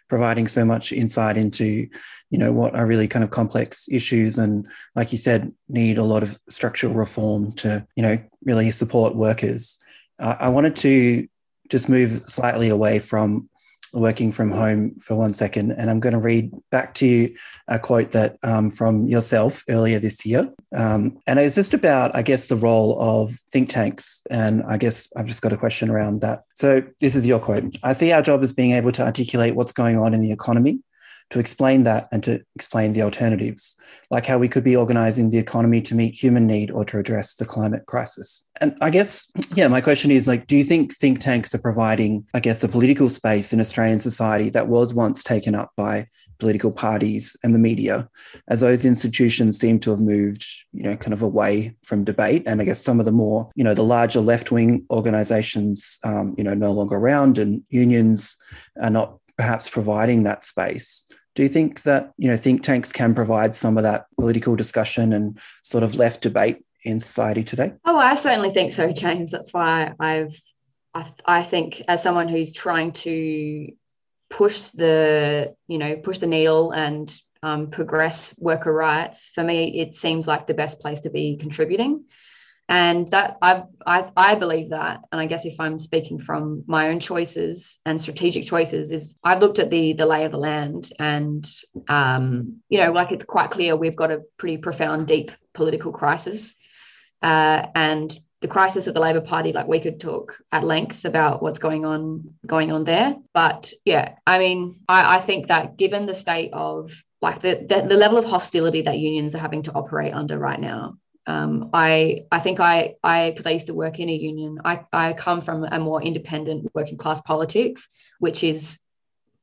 providing 0.09 0.47
so 0.47 0.65
much 0.65 0.91
insight 0.91 1.37
into 1.37 1.87
you 2.31 2.37
know 2.37 2.51
what 2.51 2.75
are 2.75 2.87
really 2.87 3.07
kind 3.07 3.23
of 3.23 3.29
complex 3.29 3.87
issues 3.91 4.37
and 4.37 4.65
like 4.95 5.11
you 5.11 5.17
said 5.17 5.51
need 5.67 5.97
a 5.97 6.03
lot 6.03 6.23
of 6.23 6.39
structural 6.49 6.93
reform 6.93 7.51
to 7.51 7.85
you 7.95 8.03
know 8.03 8.17
really 8.43 8.71
support 8.71 9.15
workers. 9.15 9.77
Uh, 10.17 10.35
i 10.39 10.49
wanted 10.49 10.75
to 10.75 11.27
just 11.69 11.87
move 11.87 12.23
slightly 12.25 12.69
away 12.69 12.97
from 12.97 13.48
working 13.93 14.31
from 14.31 14.51
home 14.51 14.95
for 14.99 15.15
one 15.15 15.33
second, 15.33 15.71
and 15.71 15.89
I'm 15.89 15.99
going 15.99 16.13
to 16.13 16.19
read 16.19 16.51
back 16.71 16.93
to 16.95 17.05
you 17.05 17.35
a 17.67 17.79
quote 17.79 18.11
that 18.11 18.37
um, 18.43 18.71
from 18.71 19.07
yourself 19.07 19.63
earlier 19.69 19.99
this 19.99 20.25
year, 20.25 20.51
um, 20.75 21.17
and 21.27 21.39
it's 21.39 21.55
just 21.55 21.73
about, 21.73 22.15
I 22.15 22.21
guess, 22.21 22.47
the 22.47 22.55
role 22.55 22.99
of 23.01 23.37
think 23.49 23.69
tanks, 23.69 24.21
and 24.29 24.63
I 24.63 24.77
guess 24.77 25.11
I've 25.15 25.27
just 25.27 25.41
got 25.41 25.53
a 25.53 25.57
question 25.57 25.89
around 25.89 26.21
that. 26.21 26.43
So 26.53 26.83
this 27.01 27.15
is 27.15 27.25
your 27.25 27.39
quote: 27.39 27.77
"I 27.83 27.93
see 27.93 28.11
our 28.11 28.21
job 28.21 28.43
as 28.43 28.53
being 28.53 28.73
able 28.73 28.91
to 28.93 29.03
articulate 29.03 29.55
what's 29.55 29.71
going 29.71 29.97
on 29.97 30.13
in 30.13 30.21
the 30.21 30.31
economy, 30.31 30.79
to 31.29 31.39
explain 31.39 31.83
that 31.83 32.07
and 32.11 32.23
to 32.23 32.43
explain 32.55 32.93
the 32.93 33.03
alternatives, 33.03 33.75
like 34.09 34.25
how 34.25 34.37
we 34.37 34.49
could 34.49 34.63
be 34.63 34.75
organizing 34.75 35.29
the 35.29 35.37
economy 35.37 35.81
to 35.81 35.95
meet 35.95 36.15
human 36.15 36.47
need 36.47 36.71
or 36.71 36.83
to 36.85 36.97
address 36.97 37.35
the 37.35 37.45
climate 37.45 37.85
crisis. 37.85 38.45
And 38.61 38.75
I 38.81 38.89
guess, 38.89 39.31
yeah, 39.53 39.67
my 39.67 39.81
question 39.81 40.11
is 40.11 40.27
like, 40.27 40.47
do 40.47 40.57
you 40.57 40.63
think 40.63 40.93
think 40.93 41.19
tanks 41.19 41.53
are 41.53 41.59
providing, 41.59 42.25
I 42.33 42.39
guess, 42.39 42.63
a 42.63 42.67
political 42.67 43.09
space 43.09 43.53
in 43.53 43.61
Australian 43.61 43.99
society 43.99 44.49
that 44.49 44.67
was 44.67 44.93
once 44.93 45.23
taken 45.23 45.55
up 45.55 45.71
by 45.75 46.07
political 46.39 46.71
parties 46.71 47.35
and 47.43 47.53
the 47.53 47.59
media, 47.59 48.09
as 48.47 48.61
those 48.61 48.85
institutions 48.85 49.59
seem 49.59 49.79
to 49.81 49.91
have 49.91 49.99
moved, 49.99 50.45
you 50.73 50.83
know, 50.83 50.95
kind 50.95 51.13
of 51.13 51.21
away 51.21 51.75
from 51.83 52.03
debate. 52.03 52.43
And 52.45 52.61
I 52.61 52.65
guess 52.65 52.81
some 52.81 52.99
of 52.99 53.05
the 53.05 53.11
more, 53.11 53.49
you 53.55 53.63
know, 53.63 53.73
the 53.73 53.83
larger 53.83 54.21
left 54.21 54.51
wing 54.51 54.85
organizations, 54.89 55.99
um, 56.03 56.33
you 56.37 56.43
know, 56.43 56.53
no 56.53 56.71
longer 56.71 56.95
around 56.95 57.37
and 57.37 57.61
unions 57.69 58.37
are 58.81 58.89
not 58.89 59.19
perhaps 59.37 59.69
providing 59.69 60.23
that 60.23 60.43
space. 60.43 61.05
Do 61.39 61.43
you 61.43 61.47
think 61.47 61.83
that 61.83 62.11
you 62.17 62.27
know 62.27 62.35
think 62.35 62.63
tanks 62.63 62.91
can 62.91 63.15
provide 63.15 63.55
some 63.55 63.77
of 63.77 63.83
that 63.83 64.07
political 64.17 64.57
discussion 64.57 65.13
and 65.13 65.39
sort 65.61 65.85
of 65.85 65.95
left 65.95 66.19
debate 66.19 66.65
in 66.83 66.99
society 66.99 67.45
today? 67.45 67.71
Oh, 67.85 67.95
I 67.95 68.15
certainly 68.15 68.49
think 68.49 68.73
so, 68.73 68.91
James. 68.91 69.31
That's 69.31 69.53
why 69.53 69.93
I've 70.01 70.37
I, 70.93 71.05
I 71.25 71.43
think 71.43 71.81
as 71.87 72.03
someone 72.03 72.27
who's 72.27 72.51
trying 72.51 72.91
to 72.91 73.69
push 74.29 74.71
the 74.71 75.55
you 75.69 75.77
know 75.77 75.95
push 75.95 76.19
the 76.19 76.27
needle 76.27 76.71
and 76.71 77.17
um, 77.41 77.69
progress 77.69 78.35
worker 78.37 78.73
rights 78.73 79.31
for 79.33 79.41
me 79.41 79.79
it 79.79 79.95
seems 79.95 80.27
like 80.27 80.45
the 80.45 80.53
best 80.53 80.81
place 80.81 80.99
to 80.99 81.09
be 81.09 81.37
contributing 81.37 82.03
and 82.69 83.09
that 83.09 83.37
I've, 83.41 83.63
I, 83.85 84.11
I 84.15 84.35
believe 84.35 84.69
that. 84.69 85.01
And 85.11 85.19
i 85.19 85.25
guess 85.25 85.45
if 85.45 85.59
i'm 85.59 85.77
speaking 85.77 86.19
from 86.19 86.63
my 86.67 86.89
own 86.89 86.99
choices 86.99 87.79
and 87.85 87.99
strategic 87.99 88.45
choices 88.45 88.91
is 88.91 89.17
i've 89.23 89.41
looked 89.41 89.59
at 89.59 89.71
the 89.71 89.93
the 89.93 90.05
lay 90.05 90.23
of 90.23 90.31
the 90.31 90.37
land 90.37 90.91
and 90.99 91.45
um, 91.87 92.61
you 92.69 92.79
know 92.79 92.91
like 92.91 93.11
it's 93.11 93.23
quite 93.23 93.51
clear 93.51 93.75
we've 93.75 93.95
got 93.95 94.11
a 94.11 94.21
pretty 94.37 94.57
profound 94.57 95.07
deep 95.07 95.31
political 95.53 95.91
crisis. 95.91 96.55
Uh, 97.21 97.67
and 97.75 98.17
the 98.39 98.47
crisis 98.47 98.87
of 98.87 98.93
the 98.93 99.01
labor 99.01 99.19
party 99.19 99.51
like 99.51 99.67
we 99.67 99.81
could 99.81 99.99
talk 99.99 100.37
at 100.53 100.63
length 100.63 101.03
about 101.03 101.41
what's 101.43 101.59
going 101.59 101.83
on 101.83 102.33
going 102.45 102.71
on 102.71 102.85
there. 102.85 103.17
But 103.33 103.73
yeah 103.83 104.13
i 104.25 104.39
mean 104.39 104.79
i, 104.87 105.17
I 105.17 105.19
think 105.19 105.47
that 105.47 105.75
given 105.75 106.05
the 106.05 106.15
state 106.15 106.51
of 106.53 107.03
like 107.21 107.41
the, 107.41 107.65
the, 107.67 107.85
the 107.85 107.97
level 107.97 108.17
of 108.17 108.23
hostility 108.23 108.83
that 108.83 108.97
unions 108.97 109.35
are 109.35 109.39
having 109.39 109.63
to 109.63 109.73
operate 109.73 110.13
under 110.13 110.37
right 110.39 110.59
now 110.59 110.97
um, 111.27 111.69
I 111.73 112.25
I 112.31 112.39
think 112.39 112.59
I 112.59 112.95
I 113.03 113.29
because 113.29 113.45
I 113.45 113.51
used 113.51 113.67
to 113.67 113.73
work 113.73 113.99
in 113.99 114.09
a 114.09 114.13
union. 114.13 114.59
I 114.65 114.85
I 114.91 115.13
come 115.13 115.41
from 115.41 115.63
a 115.63 115.79
more 115.79 116.01
independent 116.01 116.69
working 116.73 116.97
class 116.97 117.21
politics, 117.21 117.87
which 118.19 118.43
is 118.43 118.79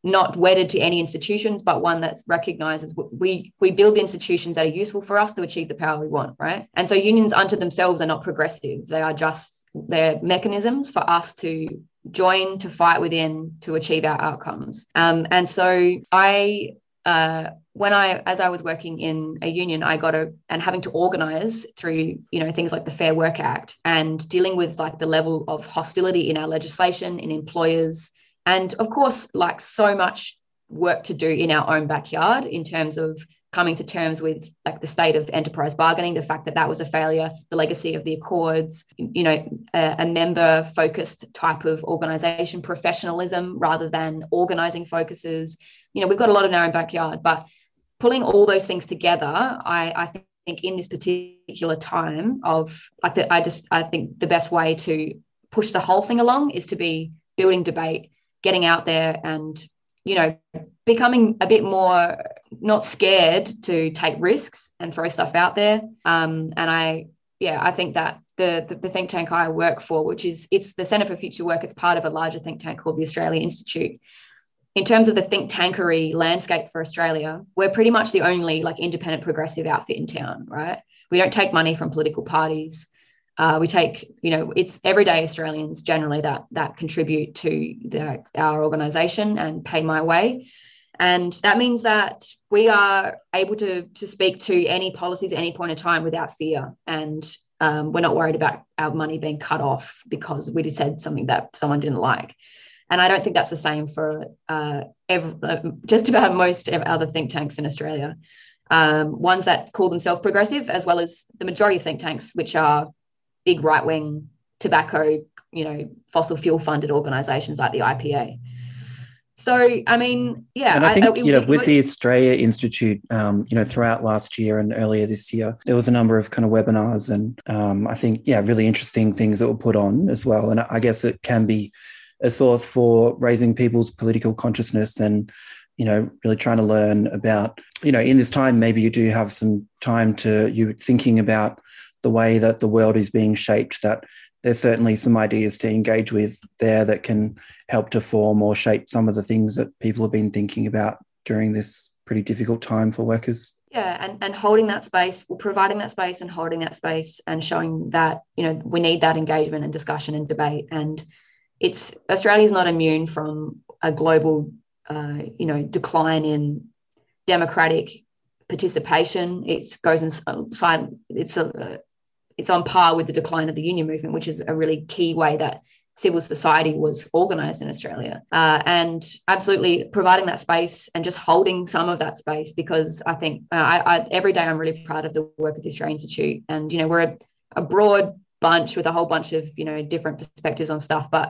not 0.03 0.37
wedded 0.37 0.71
to 0.71 0.79
any 0.79 1.01
institutions, 1.01 1.63
but 1.63 1.83
one 1.83 2.01
that 2.01 2.21
recognizes 2.27 2.95
we 2.97 3.53
we 3.61 3.71
build 3.71 3.99
institutions 3.99 4.55
that 4.57 4.67
are 4.67 4.69
useful 4.69 5.03
for 5.03 5.19
us 5.19 5.35
to 5.35 5.43
achieve 5.43 5.69
the 5.69 5.75
power 5.75 6.01
we 6.01 6.09
want, 6.09 6.37
right? 6.39 6.69
And 6.75 6.89
so 6.89 6.95
unions 6.95 7.33
unto 7.33 7.57
themselves 7.57 8.01
are 8.01 8.07
not 8.07 8.23
progressive. 8.23 8.87
They 8.87 9.03
are 9.03 9.13
just 9.13 9.67
they're 9.75 10.21
mechanisms 10.23 10.91
for 10.91 11.09
us 11.09 11.35
to 11.37 11.67
join 12.11 12.59
to 12.59 12.71
fight 12.71 13.01
within 13.01 13.57
to 13.63 13.75
achieve 13.75 14.05
our 14.05 14.21
outcomes. 14.21 14.87
Um, 14.95 15.27
and 15.31 15.49
so 15.49 15.97
I 16.13 16.77
uh, 17.07 17.51
when 17.73 17.93
I, 17.93 18.21
as 18.27 18.41
I 18.41 18.49
was 18.49 18.65
working 18.65 18.99
in 18.99 19.39
a 19.41 19.49
union, 19.49 19.85
I 19.85 19.97
got 19.97 20.15
a, 20.17 20.33
and 20.49 20.61
having 20.61 20.81
to 20.83 20.91
organize 20.91 21.65
through, 21.77 22.19
you 22.33 22.41
know, 22.41 22.51
things 22.51 22.73
like 22.73 22.85
the 22.85 22.91
Fair 22.91 23.15
Work 23.15 23.39
Act 23.39 23.79
and 23.85 24.29
dealing 24.29 24.57
with 24.57 24.79
like 24.81 24.99
the 24.99 25.07
level 25.07 25.45
of 25.47 25.65
hostility 25.67 26.29
in 26.29 26.37
our 26.37 26.49
legislation, 26.49 27.21
in 27.21 27.31
employers, 27.31 28.11
and 28.45 28.75
of 28.75 28.91
course, 28.91 29.29
like 29.35 29.61
so 29.61 29.97
much 29.97 30.37
work 30.69 31.05
to 31.05 31.15
do 31.15 31.29
in 31.29 31.53
our 31.53 31.77
own 31.77 31.87
backyard 31.87 32.45
in 32.45 32.65
terms 32.65 32.99
of 32.99 33.25
coming 33.53 33.77
to 33.77 33.85
terms 33.85 34.21
with 34.21 34.51
like 34.67 34.81
the 34.81 34.87
state 34.87 35.17
of 35.17 35.31
enterprise 35.33 35.75
bargaining 35.75 36.13
the 36.13 36.23
fact 36.23 36.45
that 36.45 36.57
that 36.57 36.69
was 36.69 36.81
a 36.81 36.85
failure 36.85 37.31
the 37.51 37.57
legacy 37.57 37.95
of 37.95 38.05
the 38.05 38.13
accords 38.15 38.85
you 38.99 39.23
know 39.23 39.49
a, 39.73 39.95
a 40.01 40.07
member 40.07 40.69
focused 40.75 41.25
type 41.33 41.65
of 41.65 41.83
organization 41.85 42.61
professionalism 42.61 43.57
rather 43.59 43.89
than 43.89 44.25
organizing 44.31 44.85
focuses 44.85 45.57
you 45.97 46.03
know 46.03 46.09
we've 46.09 46.19
got 46.19 46.29
a 46.29 46.33
lot 46.33 46.45
in 46.45 46.55
our 46.55 46.65
own 46.65 46.73
backyard 46.73 47.23
but 47.23 47.47
pulling 47.99 48.23
all 48.23 48.47
those 48.47 48.67
things 48.67 48.87
together 48.87 49.27
i 49.27 49.93
i 49.97 50.07
think 50.47 50.63
in 50.63 50.77
this 50.77 50.89
particular 50.89 51.77
time 51.77 52.41
of 52.45 52.89
like 53.03 53.15
the, 53.15 53.33
i 53.33 53.41
just 53.41 53.67
i 53.71 53.83
think 53.83 54.19
the 54.19 54.27
best 54.27 54.53
way 54.53 54.75
to 54.75 55.15
push 55.51 55.71
the 55.71 55.81
whole 55.81 56.03
thing 56.03 56.21
along 56.21 56.51
is 56.51 56.67
to 56.67 56.77
be 56.77 57.13
building 57.37 57.63
debate 57.63 58.11
getting 58.43 58.65
out 58.65 58.87
there 58.87 59.19
and 59.25 59.67
you 60.05 60.15
know 60.15 60.39
becoming 60.85 61.37
a 61.41 61.47
bit 61.47 61.65
more 61.65 62.17
not 62.61 62.85
scared 62.85 63.51
to 63.63 63.91
take 63.91 64.15
risks 64.19 64.71
and 64.81 64.95
throw 64.95 65.09
stuff 65.09 65.35
out 65.35 65.57
there. 65.57 65.83
Um, 66.05 66.53
and 66.57 66.71
I, 66.71 67.09
yeah, 67.41 67.59
I 67.63 67.73
think 67.73 67.95
that 67.95 68.21
the, 68.37 68.65
the, 68.69 68.77
the 68.77 68.89
think 68.89 69.11
tank 69.11 69.33
I 69.33 69.49
work 69.49 69.81
for, 69.81 70.05
which 70.05 70.25
is 70.25 70.47
it's 70.51 70.75
the 70.75 70.85
Centre 70.85 71.07
for 71.07 71.17
Future 71.17 71.45
Work, 71.45 71.65
it's 71.65 71.75
part 71.75 71.99
of 71.99 72.05
a 72.05 72.11
larger 72.11 72.39
think 72.39 72.61
tank 72.61 72.81
called 72.81 72.97
the 72.97 73.03
Australia 73.03 73.41
Institute. 73.41 74.01
In 74.77 74.85
terms 74.85 75.09
of 75.09 75.15
the 75.15 75.23
think 75.23 75.51
tankery 75.51 76.15
landscape 76.15 76.69
for 76.69 76.83
Australia, 76.83 77.41
we're 77.57 77.71
pretty 77.71 77.91
much 77.91 78.13
the 78.13 78.21
only 78.21 78.63
like 78.63 78.79
independent 78.79 79.23
progressive 79.23 79.67
outfit 79.67 79.97
in 79.97 80.07
town, 80.07 80.45
right? 80.51 80.83
We 81.11 81.17
don't 81.17 81.33
take 81.33 81.51
money 81.51 81.75
from 81.75 81.91
political 81.91 82.23
parties. 82.23 82.87
Uh, 83.39 83.57
we 83.59 83.69
take, 83.69 84.15
you 84.21 84.31
know, 84.31 84.53
it's 84.55 84.79
everyday 84.85 85.23
Australians 85.23 85.81
generally 85.81 86.21
that 86.21 86.45
that 86.51 86.77
contribute 86.77 87.37
to 87.37 87.75
the, 87.87 88.23
our 88.35 88.63
organisation 88.63 89.39
and 89.39 89.65
pay 89.65 89.81
my 89.81 90.03
way. 90.03 90.51
And 91.01 91.33
that 91.43 91.57
means 91.57 91.83
that 91.83 92.27
we 92.51 92.69
are 92.69 93.17
able 93.33 93.57
to, 93.57 93.83
to 93.83 94.07
speak 94.07 94.41
to 94.41 94.67
any 94.67 94.91
policies 94.91 95.33
at 95.33 95.39
any 95.39 95.53
point 95.53 95.71
in 95.71 95.79
time 95.79 96.05
without 96.05 96.37
fear. 96.37 96.75
And 96.87 97.27
um, 97.61 97.93
we're 97.93 98.01
not 98.01 98.17
worried 98.17 98.35
about 98.35 98.63
our 98.77 98.93
money 98.93 99.17
being 99.17 99.39
cut 99.39 99.63
off 99.63 100.03
because 100.07 100.51
we 100.51 100.71
said 100.71 101.01
something 101.01 101.27
that 101.27 101.57
someone 101.57 101.81
didn't 101.81 101.99
like. 101.99 102.37
And 102.89 103.01
I 103.01 103.09
don't 103.09 103.23
think 103.23 103.35
that's 103.35 103.51
the 103.51 103.57
same 103.57 103.89
for 103.89 104.27
uh, 104.49 104.83
every, 105.09 105.35
uh, 105.43 105.63
just 105.85 106.09
about 106.09 106.35
most 106.35 106.69
other 106.69 107.07
think 107.07 107.31
tanks 107.31 107.59
in 107.59 107.67
Australia. 107.67 108.17
Um, 108.71 109.21
ones 109.21 109.45
that 109.45 109.73
call 109.73 109.89
themselves 109.89 110.21
progressive, 110.21 110.69
as 110.69 110.85
well 110.87 110.99
as 110.99 111.25
the 111.39 111.45
majority 111.45 111.77
of 111.77 111.83
think 111.83 112.01
tanks, 112.01 112.33
which 112.35 112.57
are 112.57 112.89
big 113.45 113.63
right 113.63 113.85
wing 113.85 114.29
tobacco, 114.59 115.25
you 115.53 115.65
know, 115.65 115.89
fossil 116.13 116.37
fuel 116.37 116.59
funded 116.59 116.91
organizations 116.91 117.59
like 117.59 117.73
the 117.73 117.81
IPA. 117.81 118.39
So, 119.39 119.83
I 119.87 119.97
mean, 119.99 120.47
yeah. 120.55 120.77
And 120.77 120.87
I 120.87 120.95
think, 120.95 121.07
I, 121.07 121.15
you 121.15 121.31
know, 121.31 121.43
with 121.43 121.67
the 121.67 121.79
Australia 121.79 122.33
Institute, 122.33 123.03
um, 123.11 123.45
you 123.49 123.55
know, 123.55 123.65
throughout 123.65 124.03
last 124.03 124.39
year 124.39 124.59
and 124.59 124.73
earlier 124.75 125.07
this 125.07 125.31
year, 125.31 125.59
there 125.67 125.77
was 125.77 125.89
a 125.89 125.91
number 125.91 126.17
of 126.17 126.31
kind 126.31 126.47
of 126.47 126.51
webinars 126.51 127.11
and 127.11 127.39
um, 127.47 127.87
I 127.87 127.95
think, 127.95 128.23
yeah, 128.25 128.41
really 128.41 128.67
interesting 128.67 129.13
things 129.13 129.39
that 129.39 129.49
were 129.49 129.55
put 129.55 129.77
on 129.77 130.09
as 130.09 130.25
well. 130.25 130.51
And 130.51 130.61
I 130.61 130.81
guess 130.81 131.05
it 131.05 131.21
can 131.23 131.45
be 131.45 131.71
a 132.23 132.31
source 132.31 132.67
for 132.67 133.17
raising 133.17 133.55
people's 133.55 133.91
political 133.91 134.35
consciousness 134.35 134.99
and, 134.99 135.31
you 135.77 135.85
know, 135.85 136.11
really 136.25 136.37
trying 136.37 136.57
to 136.57 136.63
learn 136.63 137.07
about, 137.09 137.61
you 137.83 137.93
know, 137.93 138.01
in 138.01 138.17
this 138.17 138.31
time, 138.31 138.59
maybe 138.59 138.81
you 138.81 138.91
do 138.91 139.11
have 139.11 139.33
some 139.33 139.69
time 139.81 140.15
to 140.17 140.49
you 140.51 140.73
thinking 140.73 141.19
about 141.19 141.61
the 142.03 142.11
way 142.11 142.39
that 142.39 142.61
the 142.61 142.69
world 142.69 142.97
is 142.97 143.11
being 143.11 143.35
shaped, 143.35 143.83
that 143.83 144.05
there's 144.43 144.59
certainly 144.59 144.97
some 144.97 145.17
ideas 145.17 145.59
to 145.59 145.69
engage 145.69 146.13
with 146.13 146.39
there 146.61 146.85
that 146.85 147.03
can 147.03 147.37
help 147.69 147.91
to 147.91 148.01
form 148.01 148.43
or 148.43 148.55
shape 148.55 148.89
some 148.89 149.09
of 149.09 149.15
the 149.15 149.23
things 149.23 149.57
that 149.57 149.77
people 149.81 150.05
have 150.05 150.13
been 150.13 150.31
thinking 150.31 150.67
about 150.67 150.99
during 151.25 151.53
this 151.53 151.91
pretty 152.05 152.23
difficult 152.23 152.63
time 152.63 152.93
for 152.93 153.03
workers. 153.03 153.55
Yeah 153.71 153.97
and, 154.01 154.23
and 154.23 154.35
holding 154.35 154.69
that 154.69 154.85
space 154.85 155.25
providing 155.39 155.79
that 155.79 155.91
space 155.91 156.21
and 156.21 156.31
holding 156.31 156.61
that 156.61 156.77
space 156.77 157.21
and 157.27 157.43
showing 157.43 157.91
that 157.91 158.23
you 158.37 158.45
know 158.45 158.63
we 158.65 158.81
need 158.81 159.01
that 159.01 159.17
engagement 159.17 159.65
and 159.65 159.73
discussion 159.73 160.15
and 160.15 160.29
debate. 160.29 160.69
And 160.71 161.05
it's 161.61 161.95
australia's 162.11 162.53
not 162.53 162.67
immune 162.67 163.07
from 163.07 163.57
a 163.83 163.93
global 163.93 164.51
uh, 164.89 165.19
you 165.39 165.47
know 165.47 165.63
decline 165.63 166.25
in 166.25 166.69
democratic 167.27 168.03
participation 168.49 169.49
it 169.49 169.77
goes 169.83 170.03
inside 170.03 170.89
it's 171.09 171.37
a 171.37 171.81
it's 172.37 172.51
on 172.51 172.65
par 172.65 172.97
with 172.97 173.07
the 173.07 173.13
decline 173.13 173.49
of 173.49 173.55
the 173.55 173.63
union 173.63 173.87
movement, 173.87 174.15
which 174.15 174.29
is 174.29 174.43
a 174.47 174.55
really 174.55 174.83
key 174.83 175.15
way 175.15 175.37
that 175.39 175.63
civil 175.97 176.21
society 176.21 176.75
was 176.75 177.09
organized 177.15 177.63
in 177.63 177.69
Australia. 177.69 178.23
Uh, 178.31 178.63
and 178.67 179.03
absolutely 179.29 179.85
providing 179.85 180.27
that 180.27 180.39
space 180.39 180.91
and 180.95 181.03
just 181.03 181.17
holding 181.17 181.67
some 181.67 181.89
of 181.89 181.99
that 182.01 182.19
space 182.19 182.53
because 182.53 183.03
I 183.07 183.15
think 183.15 183.45
uh, 183.51 183.55
I, 183.55 183.97
I, 183.97 184.07
every 184.11 184.33
day 184.33 184.43
I'm 184.43 184.59
really 184.59 184.85
proud 184.85 185.07
of 185.07 185.15
the 185.15 185.31
work 185.39 185.57
of 185.57 185.63
the 185.63 185.71
Australian 185.71 185.95
Institute. 185.95 186.43
And, 186.51 186.71
you 186.71 186.79
know, 186.79 186.89
we're 186.89 187.01
a, 187.01 187.17
a 187.57 187.63
broad 187.63 188.21
bunch 188.47 188.77
with 188.77 188.87
a 188.87 188.93
whole 188.93 189.07
bunch 189.15 189.33
of, 189.39 189.45
you 189.59 189.65
know, 189.69 189.79
different 189.83 190.19
perspectives 190.19 190.71
on 190.71 190.81
stuff. 190.81 191.11
But 191.11 191.29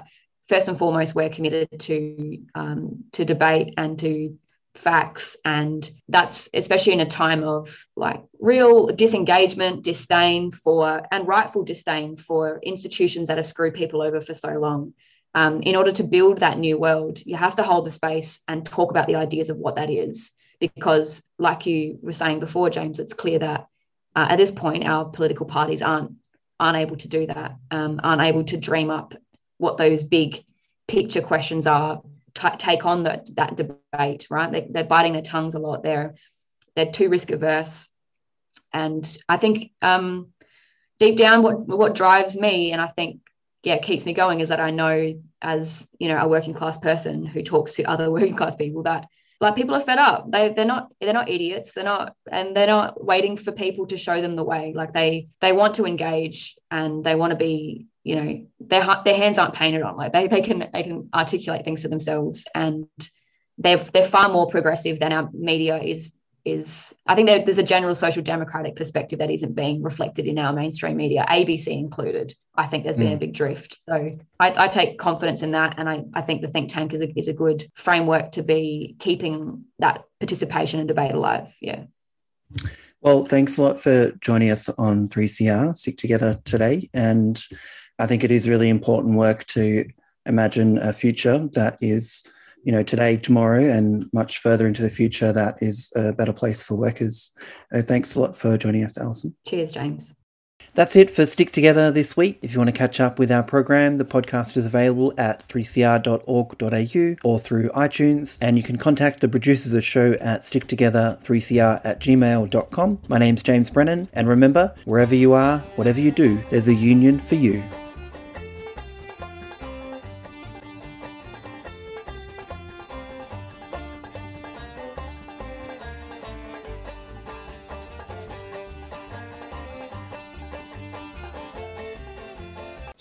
first 0.49 0.69
and 0.69 0.79
foremost, 0.79 1.15
we're 1.15 1.35
committed 1.37 1.69
to 1.89 2.39
um, 2.55 2.79
to 3.13 3.25
debate 3.25 3.75
and 3.77 3.99
to 4.05 4.39
facts. 4.77 5.37
And 5.45 5.89
that's 6.09 6.49
especially 6.55 6.93
in 6.93 7.01
a 7.01 7.07
time 7.23 7.43
of 7.43 7.87
like 7.97 8.23
real 8.41 8.87
disengagement 8.89 9.83
disdain 9.83 10.51
for 10.51 11.07
and 11.11 11.27
rightful 11.27 11.65
disdain 11.65 12.17
for 12.17 12.61
institutions 12.63 13.29
that 13.29 13.39
have 13.39 13.47
screwed 13.47 13.75
people 13.75 14.03
over 14.03 14.21
for 14.21 14.35
so 14.35 14.51
long. 14.67 14.93
Um, 15.35 15.61
in 15.63 15.77
order 15.77 15.93
to 15.93 16.03
build 16.17 16.39
that 16.41 16.59
new 16.59 16.79
world 16.79 17.21
you 17.31 17.37
have 17.37 17.57
to 17.57 17.63
hold 17.63 17.85
the 17.85 17.91
space 17.91 18.41
and 18.49 18.65
talk 18.65 18.91
about 18.91 19.07
the 19.07 19.17
ideas 19.17 19.51
of 19.51 19.59
what 19.59 19.77
that 19.77 19.91
is. 19.91 20.33
Because 20.61 21.23
like 21.39 21.67
you 21.67 21.99
were 22.01 22.19
saying 22.21 22.41
before 22.41 22.71
james 22.71 22.99
it's 22.99 23.21
clear 23.23 23.39
that 23.41 23.61
uh, 24.17 24.27
at 24.31 24.39
this 24.39 24.53
point 24.63 24.89
our 24.93 25.05
political 25.05 25.47
parties 25.47 25.83
aren't 25.83 26.13
aren't 26.59 26.79
able 26.79 26.97
to 26.97 27.09
do 27.09 27.27
that 27.27 27.57
um, 27.71 28.01
aren't 28.03 28.23
able 28.23 28.45
to 28.45 28.57
dream 28.57 28.90
up 28.90 29.14
what 29.59 29.77
those 29.77 30.05
big 30.05 30.42
picture 30.87 31.21
questions 31.21 31.66
are 31.66 32.03
t- 32.37 32.49
take 32.59 32.85
on 32.85 33.05
that 33.05 33.35
that 33.35 33.57
debate, 33.57 34.27
right? 34.31 34.53
They, 34.53 34.66
they're 34.71 34.85
biting 34.85 35.14
their 35.14 35.23
tongues 35.23 35.55
a 35.55 35.59
lot. 35.59 35.83
They're 35.83 36.14
they're 36.75 36.92
too 36.92 37.09
risk 37.09 37.31
averse, 37.31 37.88
and 38.73 39.19
I 39.29 39.38
think 39.38 39.73
um, 39.83 40.29
deep 40.99 41.16
down, 41.16 41.42
what 41.42 41.66
what 41.66 41.95
drives 41.95 42.38
me, 42.38 42.73
and 42.73 42.81
I 42.81 42.88
think 42.88 43.21
yeah 43.62 43.79
keeps 43.79 44.05
me 44.05 44.12
going, 44.12 44.40
is 44.40 44.51
that 44.51 44.61
I 44.61 44.71
know 44.71 45.21
as 45.42 45.88
you 45.99 46.09
know 46.09 46.19
a 46.19 46.29
working 46.29 46.55
class 46.55 46.79
person 46.79 47.25
who 47.25 47.42
talks 47.42 47.75
to 47.75 47.85
other 47.85 48.11
working 48.16 48.37
class 48.37 48.57
people 48.57 48.85
that 48.85 49.07
like 49.40 49.57
people 49.57 49.75
are 49.75 49.81
fed 49.81 49.99
up. 49.99 50.31
They 50.31 50.51
they're 50.51 50.64
not 50.64 50.88
they're 51.01 51.12
not 51.12 51.29
idiots. 51.29 51.72
They're 51.72 51.85
not 51.85 52.14
and 52.31 52.57
they're 52.57 52.66
not 52.66 53.03
waiting 53.05 53.37
for 53.37 53.53
people 53.53 53.87
to 53.88 53.96
show 53.96 54.20
them 54.20 54.37
the 54.37 54.44
way. 54.44 54.72
Like 54.75 54.92
they 54.92 55.29
they 55.40 55.53
want 55.53 55.75
to 55.77 55.87
engage 55.87 56.57
and 56.70 57.05
they 57.05 57.14
want 57.14 57.33
to 57.33 57.37
be 57.37 57.87
you 58.03 58.16
know 58.16 58.46
their 58.61 58.87
their 59.05 59.16
hands 59.16 59.38
aren't 59.38 59.55
painted 59.55 59.83
on. 59.83 59.96
Like 59.96 60.12
they, 60.12 60.27
they 60.27 60.40
can 60.40 60.68
they 60.72 60.83
can 60.83 61.09
articulate 61.14 61.64
things 61.64 61.83
for 61.83 61.88
themselves 61.88 62.46
and 62.55 62.87
they're 63.59 63.79
they're 63.79 64.05
far 64.05 64.29
more 64.29 64.49
progressive 64.49 64.99
than 64.99 65.12
our 65.12 65.29
media 65.33 65.79
is 65.81 66.12
is 66.47 66.95
I 67.07 67.17
think 67.17 67.29
there's 67.45 67.59
a 67.59 67.63
general 67.63 67.95
social 67.95 68.23
democratic 68.23 68.77
perspective 68.77 69.19
that 69.19 69.31
isn't 69.31 69.55
being 69.55 69.83
reflected 69.83 70.27
in 70.27 70.39
our 70.39 70.53
mainstream 70.53 70.97
media, 70.97 71.27
ABC 71.29 71.77
included. 71.77 72.35
I 72.55 72.67
think 72.67 72.85
there's 72.85 72.97
been 72.97 73.09
mm. 73.09 73.17
a 73.17 73.19
big 73.19 73.35
drift. 73.35 73.79
So 73.83 74.17
I, 74.41 74.65
I, 74.65 74.69
take 74.69 74.97
confidence 74.97 75.43
in 75.43 75.51
that. 75.51 75.75
And 75.77 75.89
I, 75.89 76.05
I 76.15 76.23
think 76.23 76.41
the 76.41 76.49
think 76.49 76.71
tank 76.71 76.95
is 76.95 77.03
a, 77.03 77.19
is 77.19 77.29
a 77.29 77.35
good 77.35 77.69
framework 77.75 78.33
to 78.33 78.43
be 78.43 78.97
keeping 78.99 79.65
that 79.81 80.05
participation 80.21 80.81
and 80.81 80.89
debate 80.89 81.13
alive. 81.13 81.55
Yeah. 81.61 81.85
Well, 83.03 83.25
thanks 83.25 83.59
a 83.59 83.63
lot 83.63 83.81
for 83.81 84.13
joining 84.23 84.51
us 84.51 84.69
on 84.71 85.09
3CR 85.09 85.77
Stick 85.77 85.99
Together 85.99 86.41
today. 86.45 86.89
And 86.95 87.43
I 87.99 88.07
think 88.07 88.25
it 88.25 88.31
is 88.31 88.49
really 88.49 88.69
important 88.69 89.17
work 89.17 89.45
to 89.47 89.85
imagine 90.25 90.79
a 90.79 90.93
future 90.93 91.47
that 91.53 91.77
is, 91.81 92.25
you 92.67 92.73
know, 92.73 92.83
today, 92.83 93.17
tomorrow, 93.17 93.63
and 93.63 94.11
much 94.13 94.39
further 94.39 94.67
into 94.67 94.83
the 94.83 94.91
future 94.91 95.33
that 95.33 95.57
is 95.63 95.93
a 95.95 96.13
better 96.13 96.33
place 96.33 96.61
for 96.61 96.75
workers. 96.75 97.31
Uh, 97.73 97.81
thanks 97.81 98.17
a 98.17 98.21
lot 98.21 98.37
for 98.37 98.59
joining 98.59 98.83
us, 98.83 98.99
Alison. 98.99 99.37
Cheers, 99.47 99.71
James. 99.71 100.13
That's 100.75 100.97
it 100.97 101.09
for 101.09 101.25
Stick 101.27 101.53
Together 101.53 101.93
this 101.93 102.17
week. 102.17 102.41
If 102.43 102.53
you 102.53 102.59
want 102.59 102.69
to 102.69 102.77
catch 102.77 102.99
up 102.99 103.21
with 103.21 103.31
our 103.31 103.45
program, 103.45 103.99
the 103.99 104.05
podcast 104.05 104.57
is 104.57 104.67
available 104.67 105.15
at 105.17 105.47
3cr.org.au 105.49 107.17
or 107.23 107.39
through 107.39 107.69
iTunes, 107.69 108.37
and 108.43 108.57
you 108.57 108.65
can 108.65 108.79
contact 108.79 109.21
the 109.21 109.29
producers 109.29 109.73
of 109.73 109.77
the 109.77 109.83
show 109.83 110.15
at 110.15 110.41
sticktogether3cr 110.41 111.81
at 111.85 112.01
gmail.com. 112.01 112.99
My 113.07 113.19
name's 113.19 113.45
James 113.45 113.71
Brennan, 113.71 114.09
and 114.13 114.29
remember, 114.29 114.75
wherever 114.87 115.15
you 115.15 115.35
are, 115.35 115.61
whatever 115.77 116.01
you 116.01 116.11
do, 116.11 116.43
there's 116.51 116.67
a 116.67 116.75
union 116.75 117.21
for 117.21 117.37
you. 117.37 117.63